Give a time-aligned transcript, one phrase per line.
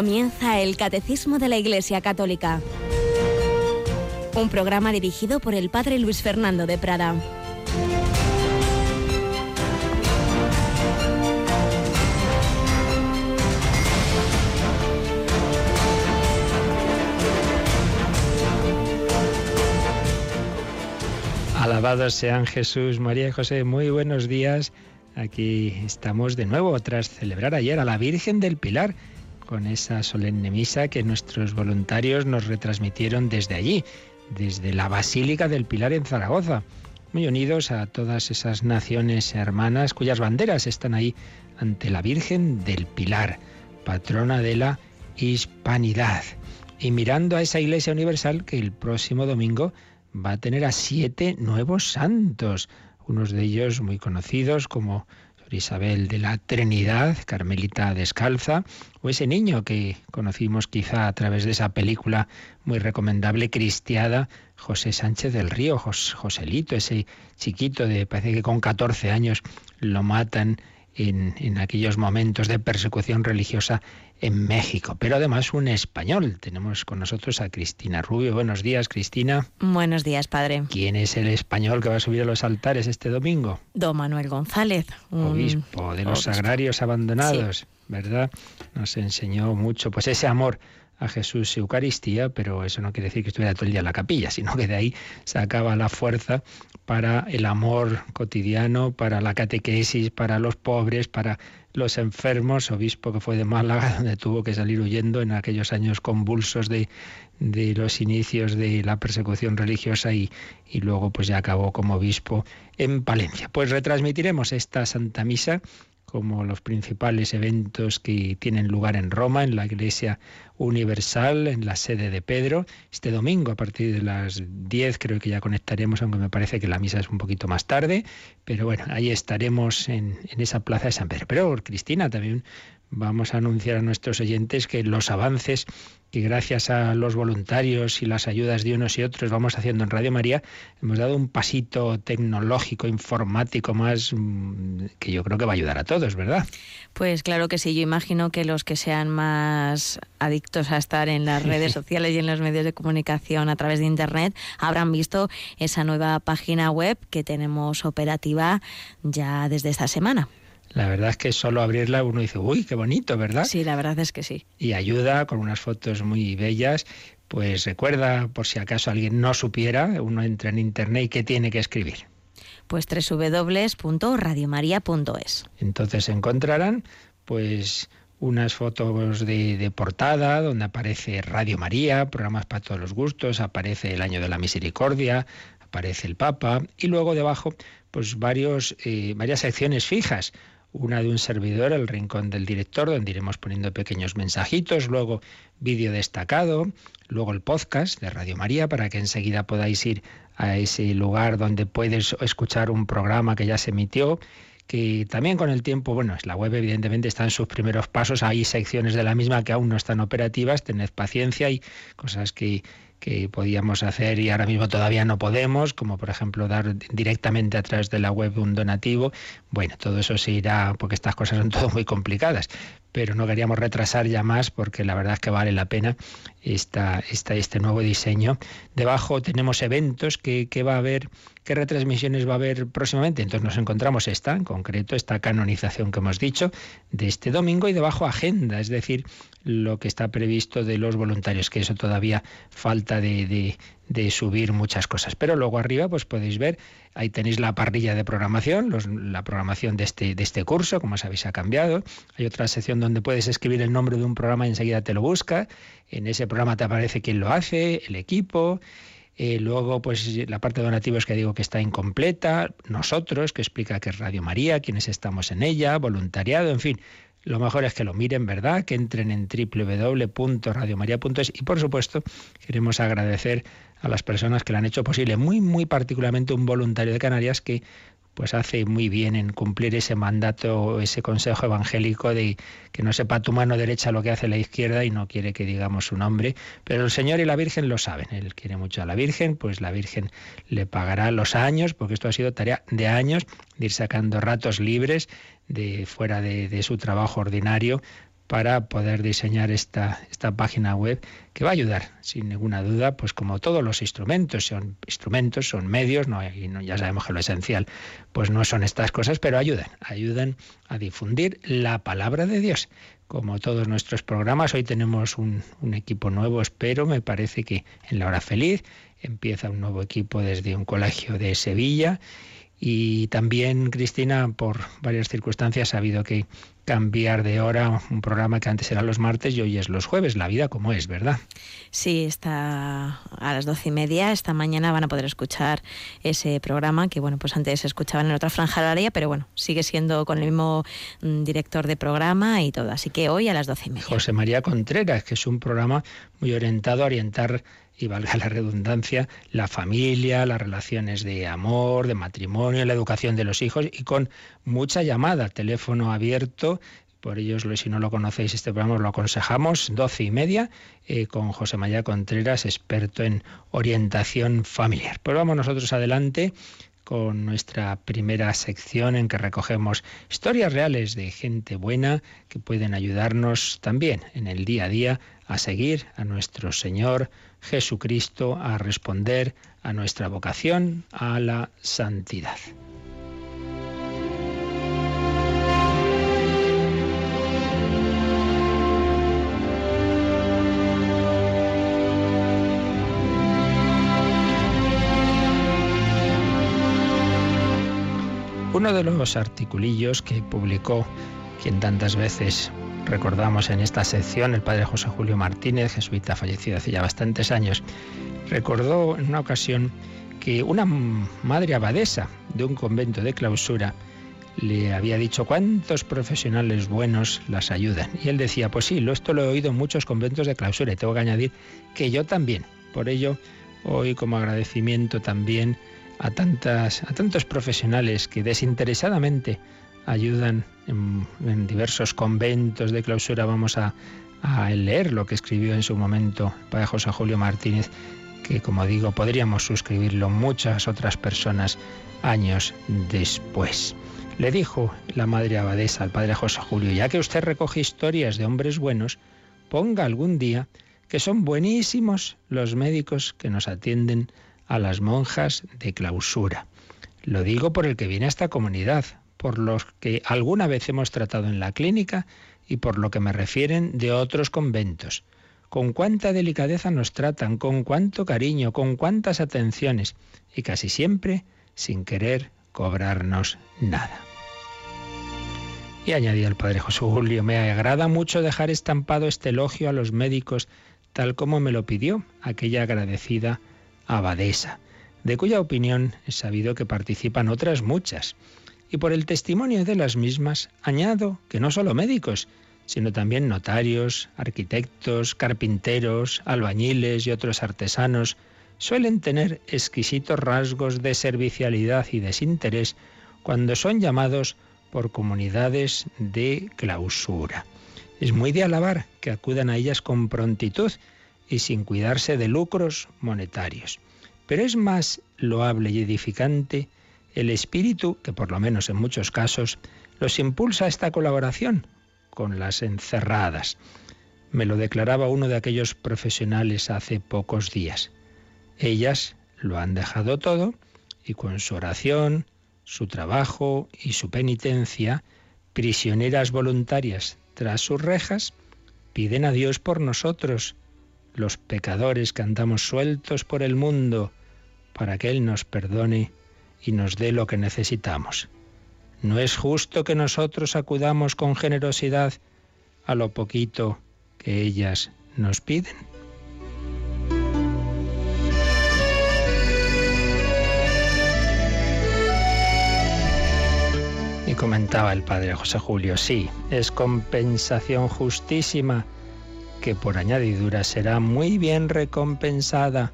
[0.00, 2.62] Comienza el Catecismo de la Iglesia Católica.
[4.34, 7.16] Un programa dirigido por el Padre Luis Fernando de Prada.
[21.58, 23.64] Alabados sean Jesús, María y José.
[23.64, 24.72] Muy buenos días.
[25.14, 28.94] Aquí estamos de nuevo tras celebrar ayer a la Virgen del Pilar
[29.50, 33.84] con esa solemne misa que nuestros voluntarios nos retransmitieron desde allí,
[34.38, 36.62] desde la Basílica del Pilar en Zaragoza,
[37.12, 41.16] muy unidos a todas esas naciones hermanas cuyas banderas están ahí
[41.58, 43.40] ante la Virgen del Pilar,
[43.84, 44.78] patrona de la
[45.16, 46.22] hispanidad.
[46.78, 49.72] Y mirando a esa Iglesia Universal que el próximo domingo
[50.14, 52.68] va a tener a siete nuevos santos,
[53.08, 55.08] unos de ellos muy conocidos como
[55.56, 58.64] Isabel de la Trinidad, Carmelita Descalza,
[59.02, 62.28] o ese niño que conocimos quizá a través de esa película
[62.64, 69.10] muy recomendable cristiada, José Sánchez del Río, Joselito, ese chiquito de, parece que con 14
[69.10, 69.42] años
[69.78, 70.60] lo matan
[70.94, 73.80] en, en, aquellos momentos de persecución religiosa
[74.20, 76.38] en México, pero además un español.
[76.40, 78.34] Tenemos con nosotros a Cristina Rubio.
[78.34, 79.46] Buenos días, Cristina.
[79.60, 80.64] Buenos días, padre.
[80.70, 83.60] ¿Quién es el español que va a subir a los altares este domingo?
[83.74, 88.30] Don Manuel González, obispo de los sagrarios abandonados, ¿verdad?
[88.74, 90.58] Nos enseñó mucho, pues ese amor
[91.00, 93.92] a Jesús Eucaristía, pero eso no quiere decir que estuviera todo el día en la
[93.92, 96.44] capilla, sino que de ahí sacaba la fuerza
[96.84, 101.38] para el amor cotidiano, para la catequesis, para los pobres, para
[101.72, 106.00] los enfermos, obispo que fue de Málaga, donde tuvo que salir huyendo en aquellos años
[106.00, 106.88] convulsos de,
[107.38, 110.30] de los inicios de la persecución religiosa y,
[110.68, 112.44] y luego pues ya acabó como obispo
[112.76, 113.48] en Palencia.
[113.48, 115.62] Pues retransmitiremos esta Santa Misa
[116.10, 120.18] como los principales eventos que tienen lugar en Roma, en la Iglesia
[120.58, 122.66] Universal, en la sede de Pedro.
[122.92, 126.68] Este domingo, a partir de las 10, creo que ya conectaremos, aunque me parece que
[126.68, 128.04] la misa es un poquito más tarde,
[128.44, 131.26] pero bueno, ahí estaremos en, en esa plaza de San Pedro.
[131.26, 132.44] Pero Cristina, también
[132.90, 135.66] vamos a anunciar a nuestros oyentes que los avances
[136.10, 139.90] que gracias a los voluntarios y las ayudas de unos y otros vamos haciendo en
[139.90, 140.42] Radio María,
[140.82, 145.78] hemos dado un pasito tecnológico, informático más mm, que yo creo que va a ayudar
[145.78, 146.46] a todos, ¿verdad?
[146.92, 151.24] Pues claro que sí, yo imagino que los que sean más adictos a estar en
[151.24, 155.28] las redes sociales y en los medios de comunicación a través de Internet habrán visto
[155.58, 158.60] esa nueva página web que tenemos operativa
[159.02, 160.28] ya desde esta semana.
[160.72, 163.44] La verdad es que solo abrirla uno dice, uy, qué bonito, ¿verdad?
[163.44, 164.46] Sí, la verdad es que sí.
[164.58, 166.84] Y ayuda con unas fotos muy bellas.
[167.26, 171.50] Pues recuerda, por si acaso alguien no supiera, uno entra en internet y qué tiene
[171.50, 172.06] que escribir.
[172.66, 175.44] Pues www.radiomaria.es.
[175.58, 176.84] Entonces encontrarán,
[177.24, 183.40] pues unas fotos de, de, portada donde aparece Radio María, programas para todos los gustos,
[183.40, 185.26] aparece el Año de la Misericordia,
[185.60, 187.54] aparece el Papa y luego debajo
[187.90, 190.34] pues varios, eh, varias secciones fijas
[190.72, 195.20] una de un servidor, el rincón del director, donde iremos poniendo pequeños mensajitos, luego
[195.58, 196.68] vídeo destacado,
[197.08, 200.02] luego el podcast de Radio María para que enseguida podáis ir
[200.36, 204.18] a ese lugar donde puedes escuchar un programa que ya se emitió
[204.70, 208.22] que también con el tiempo, bueno, es la web evidentemente está en sus primeros pasos,
[208.22, 211.60] hay secciones de la misma que aún no están operativas, tened paciencia y
[211.96, 212.62] cosas que
[213.00, 217.62] que podíamos hacer y ahora mismo todavía no podemos, como por ejemplo dar directamente a
[217.62, 219.10] través de la web un donativo.
[219.50, 222.48] Bueno, todo eso se irá, porque estas cosas son todo muy complicadas,
[222.92, 225.96] pero no queríamos retrasar ya más porque la verdad es que vale la pena
[226.42, 228.38] esta, esta, este nuevo diseño.
[228.76, 231.08] Debajo tenemos eventos que, que va a haber,
[231.44, 233.22] qué retransmisiones va a haber próximamente.
[233.22, 236.50] Entonces nos encontramos esta, en concreto, esta canonización que hemos dicho
[236.90, 239.04] de este domingo y debajo agenda, es decir,
[239.42, 243.56] lo que está previsto de los voluntarios, que eso todavía falta de,
[243.88, 245.16] de, subir muchas cosas.
[245.16, 246.58] Pero luego arriba, pues podéis ver,
[246.94, 251.24] ahí tenéis la parrilla de programación, la programación de este, de este curso, como sabéis
[251.26, 251.82] ha cambiado.
[252.18, 255.00] Hay otra sección donde puedes escribir el nombre de un programa y enseguida te lo
[255.00, 255.48] busca.
[255.88, 258.60] En ese programa te aparece quién lo hace, el equipo.
[259.22, 263.78] Eh, luego, pues la parte de donativos que digo que está incompleta, nosotros, que explica
[263.78, 266.80] que es Radio María, quienes estamos en ella, voluntariado, en fin,
[267.24, 268.64] lo mejor es que lo miren, ¿verdad?
[268.64, 272.02] Que entren en www.radiomaria.es y por supuesto
[272.46, 273.44] queremos agradecer
[273.82, 277.42] a las personas que lo han hecho posible, muy muy particularmente un voluntario de Canarias
[277.42, 277.62] que
[278.20, 282.36] pues hace muy bien en cumplir ese mandato, ese consejo evangélico de
[282.70, 285.46] que no sepa tu mano derecha lo que hace la izquierda y no quiere que
[285.46, 286.34] digamos su nombre,
[286.64, 289.62] pero el Señor y la Virgen lo saben, él quiere mucho a la Virgen, pues
[289.62, 290.10] la Virgen
[290.50, 293.24] le pagará los años, porque esto ha sido tarea de años,
[293.56, 295.08] de ir sacando ratos libres
[295.48, 297.80] de fuera de, de su trabajo ordinario
[298.30, 301.00] para poder diseñar esta, esta página web
[301.32, 305.66] que va a ayudar, sin ninguna duda, pues como todos los instrumentos, son instrumentos, son
[305.66, 307.66] medios, no, ya sabemos que lo esencial
[308.12, 310.36] pues no son estas cosas, pero ayudan, ayudan
[310.68, 312.68] a difundir la palabra de Dios.
[313.08, 317.98] Como todos nuestros programas, hoy tenemos un, un equipo nuevo, espero, me parece que en
[317.98, 318.62] la hora feliz
[319.02, 321.98] empieza un nuevo equipo desde un colegio de Sevilla
[322.60, 326.26] y también, Cristina, por varias circunstancias ha habido que
[326.66, 330.14] cambiar de hora un programa que antes era los martes y hoy es los jueves,
[330.14, 331.18] la vida como es, ¿verdad?
[331.70, 334.12] Sí, está a las doce y media.
[334.12, 335.62] Esta mañana van a poder escuchar
[336.02, 339.62] ese programa que, bueno, pues antes se escuchaban en otra franja horaria, pero bueno, sigue
[339.62, 340.64] siendo con el mismo
[341.00, 342.70] mm, director de programa y todo.
[342.70, 343.86] Así que hoy a las doce y media.
[343.86, 345.82] José María Contreras, que es un programa
[346.20, 347.42] muy orientado a orientar
[347.80, 353.24] y valga la redundancia, la familia, las relaciones de amor, de matrimonio, la educación de
[353.24, 354.10] los hijos y con
[354.44, 356.60] mucha llamada, teléfono abierto.
[357.00, 360.50] Por ello, si no lo conocéis, este programa os lo aconsejamos, doce y media,
[360.86, 365.00] eh, con José María Contreras, experto en orientación familiar.
[365.02, 366.34] Pues vamos nosotros adelante
[366.84, 373.60] con nuestra primera sección en que recogemos historias reales de gente buena que pueden ayudarnos
[373.60, 377.08] también en el día a día a seguir a nuestro Señor
[377.40, 382.38] Jesucristo, a responder a nuestra vocación, a la santidad.
[398.52, 400.84] Uno de los articulillos que publicó
[401.42, 402.52] quien tantas veces
[402.86, 407.62] recordamos en esta sección, el padre José Julio Martínez, jesuita fallecido hace ya bastantes años,
[408.28, 409.70] recordó en una ocasión
[410.20, 413.74] que una madre abadesa de un convento de clausura
[414.36, 417.90] le había dicho cuántos profesionales buenos las ayudan.
[418.02, 420.76] Y él decía, pues sí, esto lo he oído en muchos conventos de clausura y
[420.76, 421.32] tengo que añadir
[421.74, 422.44] que yo también.
[422.72, 423.16] Por ello,
[423.64, 425.56] hoy como agradecimiento también
[425.98, 429.38] a, tantas, a tantos profesionales que desinteresadamente
[429.86, 433.24] ayudan en, diversos conventos de clausura.
[433.24, 433.74] Vamos a,
[434.50, 437.70] leer lo que escribió en su momento Padre José Julio Martínez,
[438.22, 441.58] que como digo, podríamos suscribirlo muchas otras personas
[442.02, 442.52] años
[442.90, 443.74] después.
[444.18, 448.26] Le dijo la madre abadesa al padre José Julio, ya que usted recoge historias de
[448.26, 448.98] hombres buenos,
[449.48, 450.48] ponga algún día
[450.88, 454.12] que son buenísimos los médicos que nos atienden
[454.46, 456.46] a las monjas de clausura.
[457.04, 458.84] Lo digo por el que viene a esta comunidad,
[459.20, 462.06] por los que alguna vez hemos tratado en la clínica
[462.48, 465.04] y por lo que me refieren de otros conventos.
[465.50, 469.94] Con cuánta delicadeza nos tratan, con cuánto cariño, con cuántas atenciones
[470.34, 471.24] y casi siempre
[471.54, 474.00] sin querer cobrarnos nada.
[475.84, 479.92] Y añadía el padre José Julio, me agrada mucho dejar estampado este elogio a los
[479.92, 480.48] médicos,
[480.94, 483.38] tal como me lo pidió aquella agradecida
[483.86, 484.60] abadesa,
[485.04, 488.16] de cuya opinión he sabido que participan otras muchas
[488.70, 492.28] y por el testimonio de las mismas añado que no solo médicos,
[492.66, 498.16] sino también notarios, arquitectos, carpinteros, albañiles y otros artesanos
[498.58, 502.76] suelen tener exquisitos rasgos de servicialidad y desinterés
[503.22, 504.36] cuando son llamados
[504.70, 507.44] por comunidades de clausura.
[508.00, 510.70] Es muy de alabar que acudan a ellas con prontitud
[511.28, 513.80] y sin cuidarse de lucros monetarios.
[514.26, 516.68] Pero es más loable y edificante
[517.14, 519.58] el espíritu que por lo menos en muchos casos
[519.98, 521.66] los impulsa a esta colaboración
[522.10, 523.58] con las encerradas.
[524.32, 527.90] Me lo declaraba uno de aquellos profesionales hace pocos días.
[528.58, 530.54] Ellas lo han dejado todo
[531.04, 532.26] y con su oración,
[532.64, 535.02] su trabajo y su penitencia,
[535.52, 538.34] prisioneras voluntarias tras sus rejas,
[538.92, 540.56] piden a Dios por nosotros,
[541.14, 544.12] los pecadores que andamos sueltos por el mundo,
[544.72, 546.12] para que Él nos perdone
[546.62, 548.28] y nos dé lo que necesitamos.
[549.02, 552.12] ¿No es justo que nosotros acudamos con generosidad
[552.84, 553.78] a lo poquito
[554.18, 555.74] que ellas nos piden?
[564.26, 568.84] Y comentaba el padre José Julio, sí, es compensación justísima
[569.60, 572.92] que por añadidura será muy bien recompensada,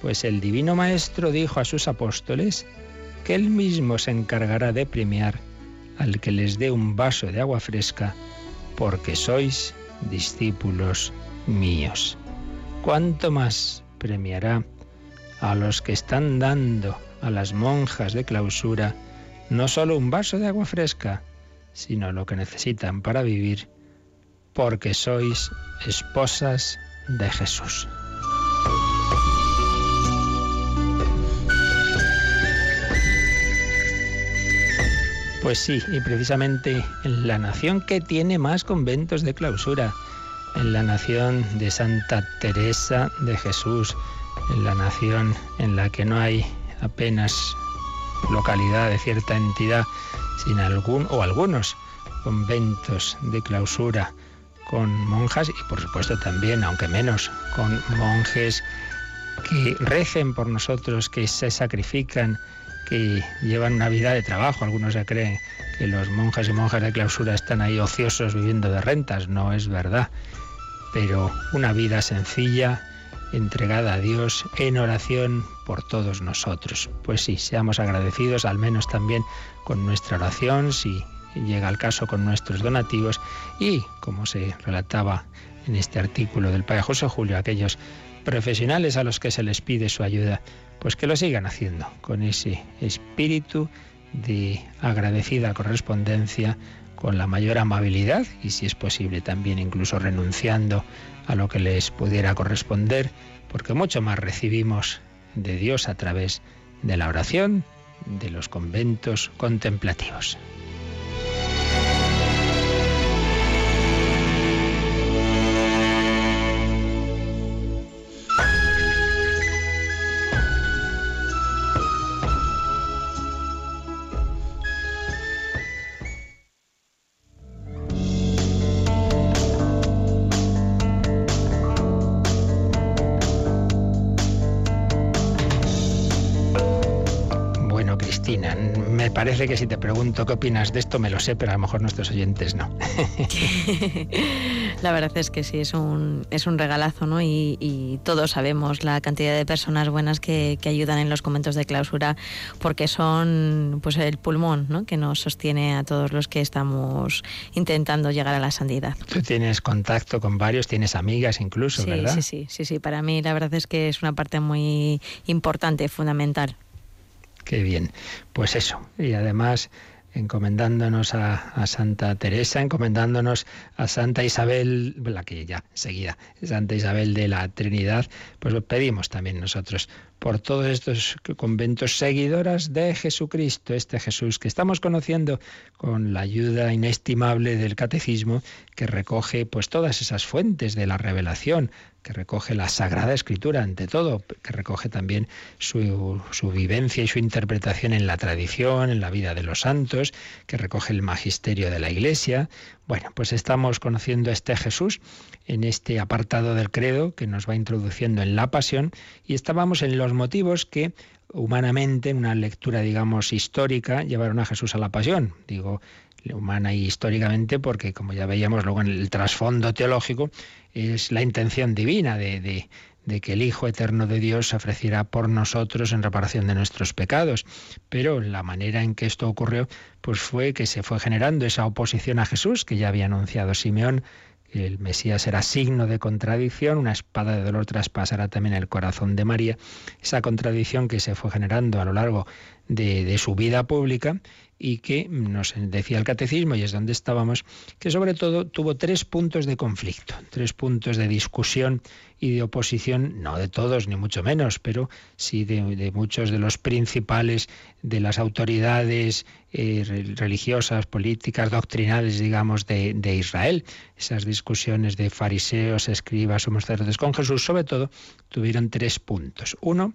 [0.00, 2.66] pues el Divino Maestro dijo a sus apóstoles,
[3.24, 5.38] que Él mismo se encargará de premiar
[5.98, 8.14] al que les dé un vaso de agua fresca,
[8.76, 9.74] porque sois
[10.10, 11.12] discípulos
[11.46, 12.16] míos.
[12.82, 14.64] ¿Cuánto más premiará
[15.40, 18.94] a los que están dando a las monjas de clausura
[19.50, 21.22] no solo un vaso de agua fresca,
[21.72, 23.68] sino lo que necesitan para vivir,
[24.52, 25.50] porque sois
[25.86, 27.88] esposas de Jesús.
[35.42, 39.92] Pues sí, y precisamente en la nación que tiene más conventos de clausura,
[40.56, 43.96] en la nación de Santa Teresa de Jesús,
[44.50, 46.44] en la nación en la que no hay
[46.82, 47.56] apenas
[48.30, 49.84] localidad de cierta entidad
[50.44, 51.74] sin algún o algunos
[52.22, 54.12] conventos de clausura
[54.68, 58.62] con monjas y por supuesto también, aunque menos, con monjes
[59.48, 62.38] que recen por nosotros, que se sacrifican,
[62.90, 64.64] que llevan una vida de trabajo.
[64.64, 65.38] Algunos se creen
[65.78, 69.28] que los monjes y monjas de clausura están ahí ociosos viviendo de rentas.
[69.28, 70.10] No es verdad.
[70.92, 72.82] Pero una vida sencilla,
[73.32, 76.90] entregada a Dios en oración por todos nosotros.
[77.02, 79.22] Pues sí, seamos agradecidos al menos también
[79.64, 81.04] con nuestra oración, si
[81.34, 83.20] llega el caso con nuestros donativos
[83.60, 85.26] y, como se relataba
[85.66, 87.78] en este artículo del Padre José Julio, aquellos
[88.24, 90.40] profesionales a los que se les pide su ayuda,
[90.80, 93.68] pues que lo sigan haciendo con ese espíritu
[94.12, 96.56] de agradecida correspondencia,
[96.96, 100.84] con la mayor amabilidad y si es posible también incluso renunciando
[101.26, 103.10] a lo que les pudiera corresponder,
[103.48, 105.00] porque mucho más recibimos
[105.34, 106.42] de Dios a través
[106.82, 107.64] de la oración,
[108.06, 110.38] de los conventos contemplativos.
[139.46, 141.82] Que si te pregunto qué opinas de esto me lo sé, pero a lo mejor
[141.82, 142.76] nuestros oyentes no.
[144.82, 147.20] la verdad es que sí, es un, es un regalazo, ¿no?
[147.20, 152.16] Y, todos sabemos la cantidad de personas buenas que, ayudan en los conventos de clausura,
[152.60, 154.84] porque son pues el pulmón, ¿no?
[154.84, 157.22] Que nos sostiene a todos los que estamos
[157.54, 158.96] intentando llegar a la santidad.
[159.12, 162.14] Tú tienes contacto con varios, tienes amigas incluso, ¿verdad?
[162.14, 162.78] Sí, sí, sí, sí.
[162.78, 166.56] Para mí la verdad es que es una parte muy importante, fundamental.
[167.44, 167.90] Qué bien.
[168.32, 168.80] Pues eso.
[168.98, 169.70] Y además
[170.12, 177.28] encomendándonos a, Santa Teresa, encomendándonos a Santa Isabel, la que ya seguida, Santa Isabel de
[177.28, 178.06] la Trinidad,
[178.38, 179.88] pues lo pedimos también nosotros
[180.20, 185.40] por todos estos conventos seguidoras de Jesucristo, este Jesús que estamos conociendo
[185.78, 188.42] con la ayuda inestimable del catecismo
[188.76, 191.70] que recoge pues todas esas fuentes de la revelación,
[192.02, 195.26] que recoge la Sagrada Escritura ante todo, que recoge también
[195.58, 200.12] su, su, vivencia y su interpretación en la tradición, en la vida de los santos,
[200.46, 202.48] que recoge el magisterio de la Iglesia.
[202.90, 205.00] Bueno, pues estamos conociendo a este Jesús
[205.46, 208.90] en este apartado del credo que nos va introduciendo en la pasión
[209.24, 210.92] y estábamos en los motivos que
[211.32, 215.34] humanamente, en una lectura, digamos, histórica, llevaron a Jesús a la pasión.
[215.46, 215.80] Digo,
[216.34, 220.30] humana y históricamente, porque como ya veíamos luego en el trasfondo teológico,
[220.74, 222.68] es la intención divina de, de,
[223.10, 226.94] de, que el Hijo Eterno de Dios se ofreciera por nosotros en reparación de nuestros
[226.94, 227.44] pecados.
[227.88, 229.68] Pero la manera en que esto ocurrió,
[230.00, 234.02] pues fue que se fue generando esa oposición a Jesús, que ya había anunciado Simeón,
[234.52, 239.24] el Mesías era signo de contradicción, una espada de dolor traspasará también el corazón de
[239.24, 239.58] María,
[240.02, 242.26] esa contradicción que se fue generando a lo largo
[242.66, 244.20] de, de su vida pública
[244.62, 247.46] y que nos decía el catecismo, y es donde estábamos,
[247.78, 251.80] que sobre todo tuvo tres puntos de conflicto, tres puntos de discusión
[252.20, 256.58] y de oposición, no de todos, ni mucho menos, pero sí de, muchos de los
[256.58, 257.48] principales,
[257.80, 259.24] de las autoridades
[259.54, 263.64] eh, religiosas, políticas, doctrinales, digamos, de, Israel.
[263.96, 267.90] Esas discusiones de fariseos, escribas o sacerdotes con Jesús, sobre todo,
[268.28, 269.56] tuvieron tres puntos.
[269.62, 269.94] Uno,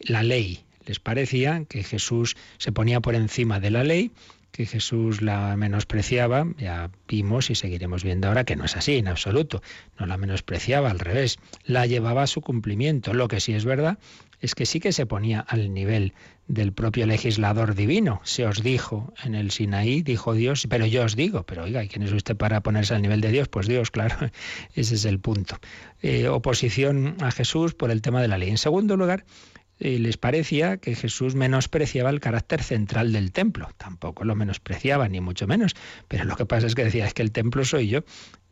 [0.00, 4.12] la ley, les parecía que Jesús se ponía por encima de la ley,
[4.56, 9.08] que Jesús la menospreciaba, ya vimos y seguiremos viendo ahora que no es así en
[9.08, 9.62] absoluto,
[9.98, 13.12] no la menospreciaba, al revés, la llevaba a su cumplimiento.
[13.12, 13.98] Lo que sí es verdad
[14.40, 16.14] es que sí que se ponía al nivel
[16.48, 18.20] del propio legislador divino.
[18.24, 21.88] Se os dijo en el Sinaí, dijo Dios, pero yo os digo, pero oiga, ¿y
[21.88, 23.48] quién es usted para ponerse al nivel de Dios?
[23.48, 24.16] Pues Dios, claro,
[24.74, 25.58] ese es el punto.
[26.00, 28.50] Eh, oposición a Jesús por el tema de la ley.
[28.50, 29.24] En segundo lugar,
[29.78, 33.68] les parecía que Jesús menospreciaba el carácter central del templo.
[33.76, 35.74] Tampoco lo menospreciaba, ni mucho menos.
[36.08, 38.00] Pero lo que pasa es que decía, es que el templo soy yo.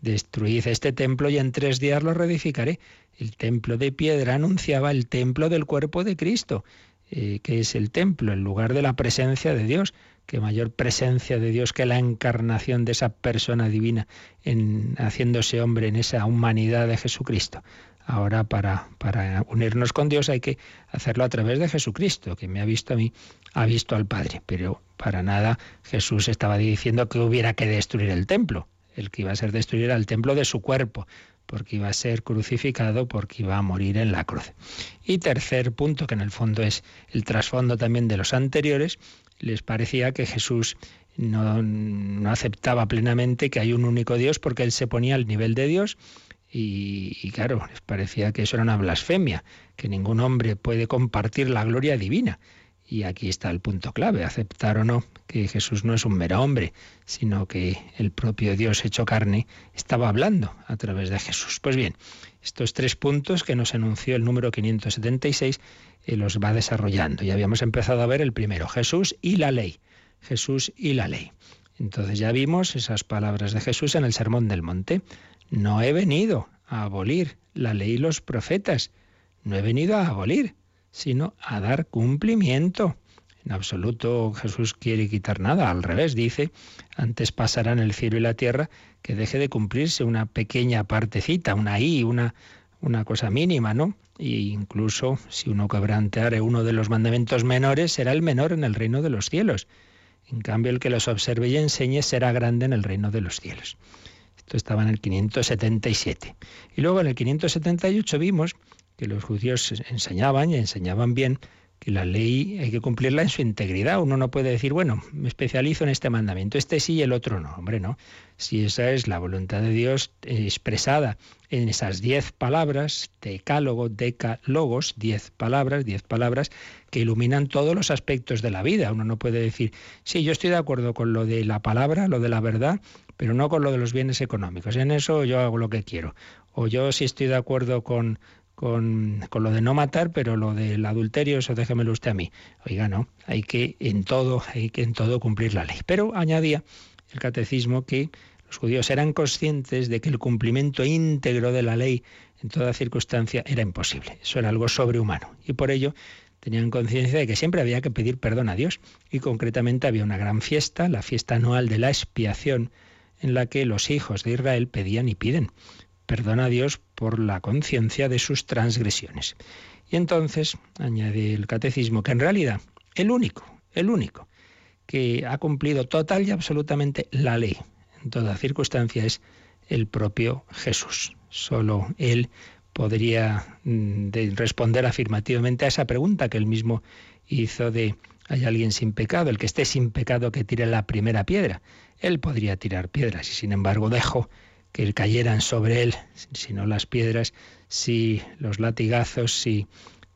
[0.02, 2.78] Destruid este templo y en tres días lo reedificaré.
[3.18, 6.64] El templo de piedra anunciaba el templo del cuerpo de Cristo.
[7.10, 9.94] eh, que es el templo, el lugar de la presencia de Dios,
[10.26, 14.08] que mayor presencia de Dios que la encarnación de esa persona divina
[14.42, 17.62] en haciéndose hombre en esa humanidad de Jesucristo.
[18.06, 20.58] Ahora para, para unirnos con Dios hay que
[20.88, 23.12] hacerlo a través de Jesucristo, que me ha visto a mí,
[23.54, 24.42] ha visto al Padre.
[24.44, 28.68] Pero para nada Jesús estaba diciendo que hubiera que destruir el templo.
[28.94, 31.08] El que iba a ser destruir el templo de su cuerpo,
[31.46, 34.52] porque iba a ser crucificado, porque iba a morir en la cruz.
[35.04, 38.98] Y tercer punto, que en el fondo es el trasfondo también de los anteriores,
[39.40, 40.76] les parecía que Jesús
[41.16, 45.54] no, no, aceptaba plenamente que hay un único Dios porque él se ponía al nivel
[45.54, 45.96] de Dios
[46.56, 49.42] y, claro, les parecía que eso era una blasfemia,
[49.74, 52.38] que ningún hombre puede compartir la gloria divina.
[52.86, 56.40] Y aquí está el punto clave, aceptar o no que Jesús no es un mero
[56.40, 56.72] hombre,
[57.06, 61.58] sino que el propio Dios hecho carne estaba hablando a través de Jesús.
[61.60, 61.96] Pues bien,
[62.40, 65.58] estos tres puntos que nos enunció el número 576
[66.04, 67.24] eh, los va desarrollando.
[67.24, 69.80] Ya habíamos empezado a ver el primero, Jesús y la ley.
[70.20, 71.32] Jesús y la ley.
[71.78, 75.00] Entonces ya vimos esas palabras de Jesús en el Sermón del Monte.
[75.50, 78.90] No he venido a abolir la ley y los profetas.
[79.42, 80.54] No he venido a abolir,
[80.90, 82.96] sino a dar cumplimiento.
[83.44, 86.50] En absoluto Jesús quiere quitar nada, al revés, dice,
[86.96, 88.70] antes pasarán el cielo y la tierra
[89.02, 92.34] que deje de cumplirse una pequeña partecita, una i, una,
[92.80, 93.94] una cosa mínima, ¿no?
[94.18, 98.74] E incluso si uno quebranteare uno de los mandamientos menores, será el menor en el
[98.74, 99.66] reino de los cielos.
[100.30, 103.40] En cambio, el que los observe y enseñe será grande en el reino de los
[103.40, 103.76] cielos.
[104.46, 106.36] Esto estaba en el 577.
[106.76, 108.54] Y luego en el 578 vimos
[108.96, 111.38] que los judíos enseñaban y enseñaban bien
[111.78, 114.00] que la ley hay que cumplirla en su integridad.
[114.00, 117.40] Uno no puede decir, bueno, me especializo en este mandamiento, este sí y el otro
[117.40, 117.54] no.
[117.56, 117.98] Hombre, no.
[118.36, 121.18] Si esa es la voluntad de Dios expresada
[121.50, 126.50] en esas diez palabras, decálogo, decálogos, diez palabras, diez palabras
[126.90, 128.90] que iluminan todos los aspectos de la vida.
[128.90, 129.72] Uno no puede decir,
[130.04, 132.80] sí, yo estoy de acuerdo con lo de la palabra, lo de la verdad,
[133.16, 134.76] pero no con lo de los bienes económicos.
[134.76, 136.14] En eso yo hago lo que quiero.
[136.52, 138.18] O yo sí estoy de acuerdo con,
[138.54, 142.32] con, con, lo de no matar, pero lo del adulterio, eso déjemelo usted a mí.
[142.68, 145.78] Oiga, no, hay que en todo, hay que en todo cumplir la ley.
[145.86, 146.62] Pero añadía
[147.12, 148.10] el catecismo que
[148.46, 152.04] los judíos eran conscientes de que el cumplimiento íntegro de la ley
[152.42, 154.18] en toda circunstancia era imposible.
[154.22, 155.30] Eso era algo sobrehumano.
[155.46, 155.94] Y por ello
[156.40, 158.80] tenían conciencia de que siempre había que pedir perdón a Dios.
[159.10, 162.70] Y concretamente había una gran fiesta, la fiesta anual de la expiación,
[163.20, 165.50] en la que los hijos de Israel pedían y piden
[166.06, 169.36] perdón a Dios por la conciencia de sus transgresiones.
[169.90, 172.60] Y entonces añade el catecismo que en realidad
[172.94, 174.28] el único, el único
[174.86, 177.56] que ha cumplido total y absolutamente la ley
[178.02, 179.20] en toda circunstancia es
[179.68, 181.16] el propio Jesús.
[181.30, 182.28] Solo Él
[182.72, 186.82] podría mm, responder afirmativamente a esa pregunta que él mismo
[187.26, 187.94] hizo de
[188.28, 189.30] ¿hay alguien sin pecado?
[189.30, 191.62] El que esté sin pecado que tire la primera piedra.
[191.98, 194.28] Él podría tirar piedras y sin embargo dejó
[194.72, 195.94] que cayeran sobre él,
[196.32, 197.32] si no las piedras,
[197.68, 199.68] si los latigazos, si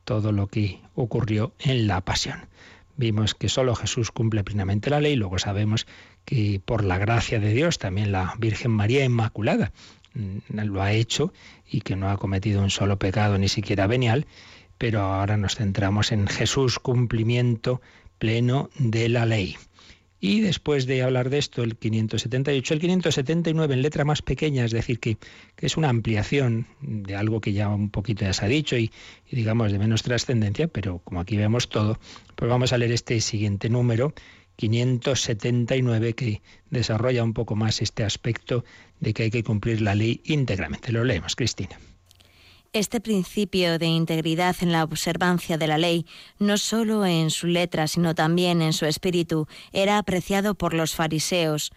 [0.04, 2.48] todo lo que ocurrió en la pasión.
[2.96, 5.86] Vimos que solo Jesús cumple plenamente la ley, luego sabemos
[6.24, 9.70] que por la gracia de Dios también la Virgen María Inmaculada
[10.14, 11.32] mm, lo ha hecho
[11.70, 14.26] y que no ha cometido un solo pecado, ni siquiera venial,
[14.78, 17.80] pero ahora nos centramos en Jesús cumplimiento
[18.18, 19.56] pleno de la ley.
[20.20, 24.72] Y después de hablar de esto, el 578, el 579 en letra más pequeña, es
[24.72, 25.16] decir, que,
[25.58, 28.90] es una ampliación de algo que ya un poquito ya se ha dicho y,
[29.30, 32.00] y digamos de menos trascendencia, pero como aquí vemos todo,
[32.34, 34.12] pues vamos a leer este siguiente número,
[34.56, 38.64] 579, que desarrolla un poco más este aspecto
[38.98, 40.90] de que hay que cumplir la ley íntegramente.
[40.90, 41.78] Lo leemos, Cristina.
[42.74, 46.04] Este principio de integridad en la observancia de la ley,
[46.38, 51.72] no solo en su letra, sino también en su espíritu, era apreciado por los fariseos.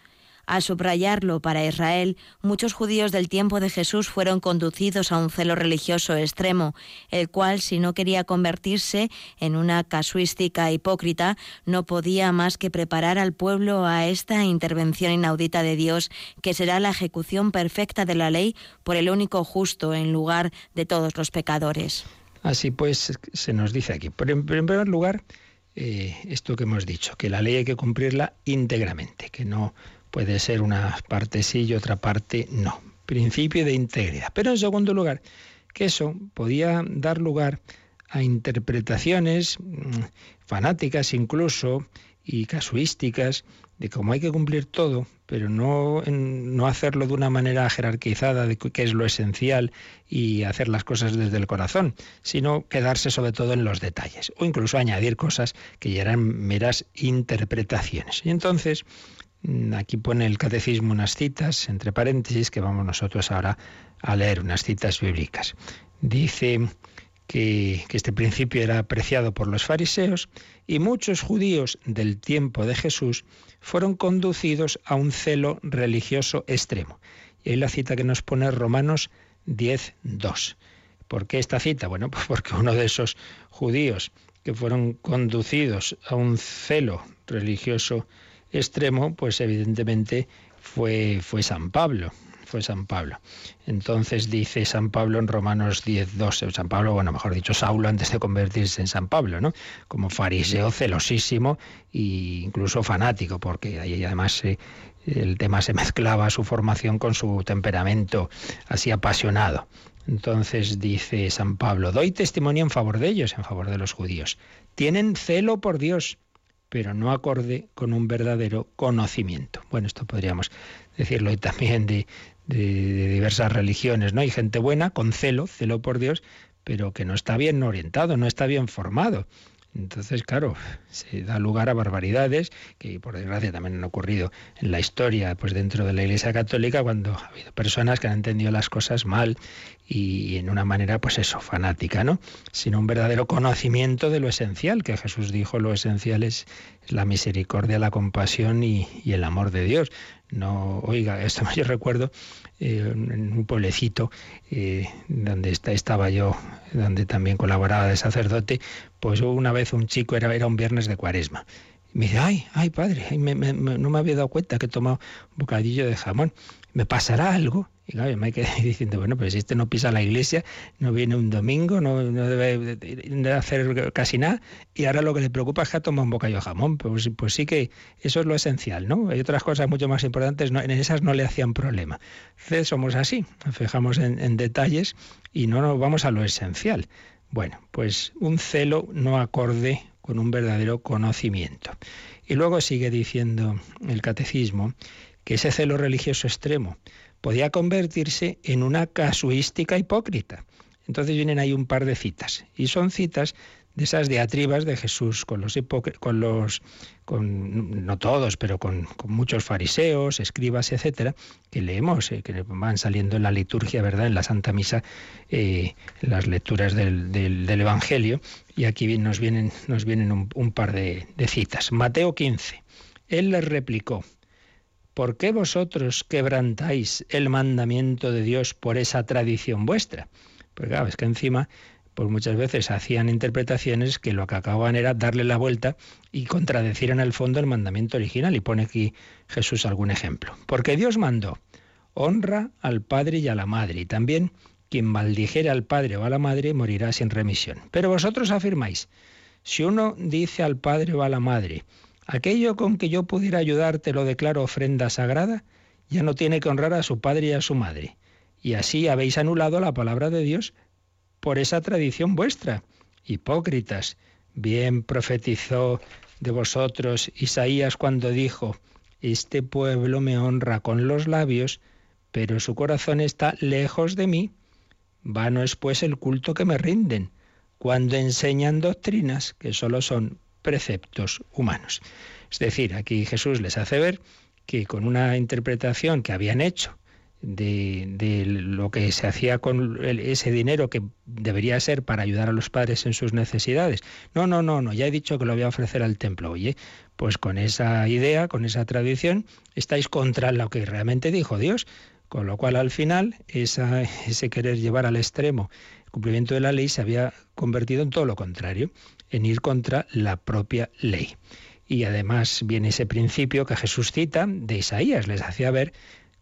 [0.46, 5.54] Al subrayarlo para Israel, muchos judíos del tiempo de Jesús fueron conducidos a un celo
[5.54, 6.74] religioso extremo,
[7.10, 13.18] el cual, si no quería convertirse en una casuística hipócrita, no podía más que preparar
[13.18, 16.10] al pueblo a esta intervención inaudita de Dios,
[16.42, 20.86] que será la ejecución perfecta de la ley por el único justo en lugar de
[20.86, 22.04] todos los pecadores.
[22.42, 25.22] Así pues, se nos dice aquí, en primer lugar,
[25.76, 29.74] eh, esto que hemos dicho, que la ley hay que cumplirla íntegramente, que no
[30.12, 32.80] Puede ser una parte sí y otra parte no.
[33.06, 34.28] Principio de integridad.
[34.32, 35.22] Pero en segundo lugar,
[35.74, 37.60] que eso podía dar lugar
[38.08, 40.02] a interpretaciones mm,
[40.38, 41.86] fanáticas incluso
[42.24, 43.44] y casuísticas,
[43.78, 48.56] de cómo hay que cumplir todo, pero no, no hacerlo de una manera jerarquizada de
[48.56, 49.72] qué es lo esencial
[50.08, 54.44] y hacer las cosas desde el corazón, sino quedarse sobre todo en los detalles o
[54.44, 58.24] incluso añadir cosas que ya eran meras interpretaciones.
[58.24, 58.84] Y entonces,
[59.76, 63.58] aquí pone el catecismo unas citas, entre paréntesis, que vamos nosotros ahora
[64.00, 65.54] a leer, unas citas bíblicas.
[66.00, 66.68] Dice
[67.26, 70.28] que, este principio era apreciado por los fariseos
[70.66, 73.24] y muchos judíos del tiempo de Jesús
[73.60, 77.00] fueron conducidos a un celo religioso extremo.
[77.44, 79.10] Y ahí la cita que nos pone Romanos
[79.46, 80.56] 10, 2.
[81.08, 81.88] ¿Por qué esta cita?
[81.88, 83.16] Bueno, pues porque uno de esos
[83.50, 84.12] judíos
[84.44, 88.06] que fueron conducidos a un celo religioso
[88.52, 90.28] extremo, pues evidentemente
[90.60, 92.12] fue, fue San Pablo
[92.52, 93.18] fue San Pablo.
[93.66, 98.12] Entonces dice San Pablo en Romanos 10, 12, San Pablo, bueno, mejor dicho, Saulo antes
[98.12, 99.54] de convertirse en San Pablo, ¿no?
[99.88, 101.58] Como fariseo celosísimo
[101.94, 104.42] e incluso fanático, porque ahí además
[105.06, 108.28] el tema se mezclaba su formación con su temperamento
[108.68, 109.66] así apasionado.
[110.06, 114.36] Entonces dice San Pablo, doy testimonio en favor de ellos, en favor de los judíos.
[114.74, 116.18] Tienen celo por Dios,
[116.72, 119.60] pero no acorde con un verdadero conocimiento.
[119.70, 120.50] Bueno, esto podríamos
[120.96, 122.06] decirlo también de,
[122.46, 124.22] de, diversas religiones, ¿no?
[124.22, 126.22] Hay gente buena, con celo, celo por Dios,
[126.64, 129.26] pero que no está bien orientado, no está bien formado.
[129.74, 130.54] Entonces, claro,
[130.90, 134.30] se da lugar a barbaridades que por desgracia también han ocurrido
[134.60, 138.14] en la historia, pues dentro de la Iglesia Católica, cuando ha habido personas que han
[138.14, 139.38] entendido las cosas mal
[139.86, 142.18] y en una manera, pues eso, fanática, ¿no?
[142.52, 146.46] Sino un verdadero conocimiento de lo esencial, que Jesús dijo, lo esencial es
[146.88, 149.90] la misericordia, la compasión y, el amor de Dios.
[150.30, 152.10] No, oiga, esto yo recuerdo
[152.62, 154.12] eh, en un pueblecito
[154.52, 156.36] eh, donde estaba yo,
[156.72, 158.60] donde también colaboraba de sacerdote,
[159.00, 161.44] pues una vez un chico, era, era un viernes de cuaresma,
[161.92, 165.00] me dice, ay, ay, padre, no me había dado cuenta que he tomado
[165.32, 166.32] un bocadillo de jamón.
[166.72, 167.68] ¿Me pasará algo?
[167.92, 170.46] Claro, me quedé diciendo, bueno, pues si este no pisa la iglesia,
[170.78, 174.40] no viene un domingo, no, debe de hacer casi nada,
[174.74, 176.78] y ahora lo que le preocupa es que ha tomado un bocadillo de jamón.
[176.78, 179.10] Pues, pues sí que eso es lo esencial, ¿no?
[179.10, 182.00] Hay otras cosas mucho más importantes, en esas no le hacían problema.
[182.38, 184.96] Entonces somos así, nos fijamos en, en detalles
[185.34, 186.86] y no nos vamos a lo esencial.
[187.30, 191.72] Bueno, pues un celo no acorde con un verdadero conocimiento.
[192.26, 194.72] Y luego sigue diciendo el catecismo
[195.24, 196.78] que ese celo religioso extremo
[197.22, 200.44] podía convertirse en una casuística hipócrita.
[200.86, 203.34] Entonces vienen ahí un par de citas, y son citas
[203.74, 205.58] de esas diatribas de Jesús con los
[205.98, 206.60] con los
[207.04, 211.14] con no todos, pero con, muchos fariseos, escribas, etcétera,
[211.50, 214.06] que leemos, eh, que van saliendo en la liturgia, ¿verdad?
[214.06, 214.82] En la Santa Misa,
[215.30, 218.20] eh, las lecturas del, del, Evangelio,
[218.56, 221.72] y aquí nos vienen, nos vienen un, un par de, de citas.
[221.72, 222.62] Mateo 15.
[223.08, 224.04] Él les replicó,
[224.94, 230.08] ¿por qué vosotros quebrantáis el mandamiento de Dios por esa tradición vuestra?
[230.54, 231.48] Pues claro, es que encima
[231.94, 235.76] pues muchas veces hacían interpretaciones que lo que acababan era darle la vuelta
[236.10, 238.34] y contradecir en el fondo el mandamiento original.
[238.34, 238.94] Y pone aquí
[239.28, 240.34] Jesús algún ejemplo.
[240.46, 241.38] Porque Dios mandó,
[241.94, 244.32] honra al padre y a la madre, y también
[244.70, 247.58] quien maldijere al padre o a la madre morirá sin remisión.
[247.70, 248.88] Pero vosotros afirmáis,
[249.42, 251.64] si uno dice al padre o a la madre,
[252.06, 255.44] aquello con que yo pudiera ayudarte lo declaro ofrenda sagrada,
[255.88, 257.96] ya no tiene que honrar a su padre y a su madre.
[258.40, 260.54] Y así habéis anulado la palabra de Dios
[261.20, 262.62] por esa tradición vuestra.
[263.04, 263.96] Hipócritas,
[264.34, 265.80] bien profetizó
[266.20, 268.56] de vosotros Isaías cuando dijo,
[269.00, 271.60] Este pueblo me honra con los labios,
[272.10, 274.30] pero su corazón está lejos de mí.
[275.02, 277.10] Vano es pues el culto que me rinden,
[277.58, 281.80] cuando enseñan doctrinas que solo son preceptos humanos.
[282.30, 284.00] Es decir, aquí Jesús les hace ver
[284.46, 286.76] que con una interpretación que habían hecho
[287.22, 292.50] de, lo que se hacía con ese dinero que debería ser para ayudar a los
[292.50, 293.80] padres en sus necesidades.
[294.14, 296.32] No, no, no, no, ya he dicho que lo voy a ofrecer al templo.
[296.32, 296.56] Oye,
[296.96, 299.24] pues con esa idea, con esa tradición,
[299.54, 301.66] estáis contra lo que realmente dijo Dios.
[302.08, 305.48] Con lo cual, al final, ese querer llevar al extremo
[305.86, 308.70] el cumplimiento de la ley se había convertido en todo lo contrario,
[309.12, 311.14] en ir contra la propia ley.
[311.68, 315.72] Y además viene ese principio que Jesús cita de Isaías, les hacía ver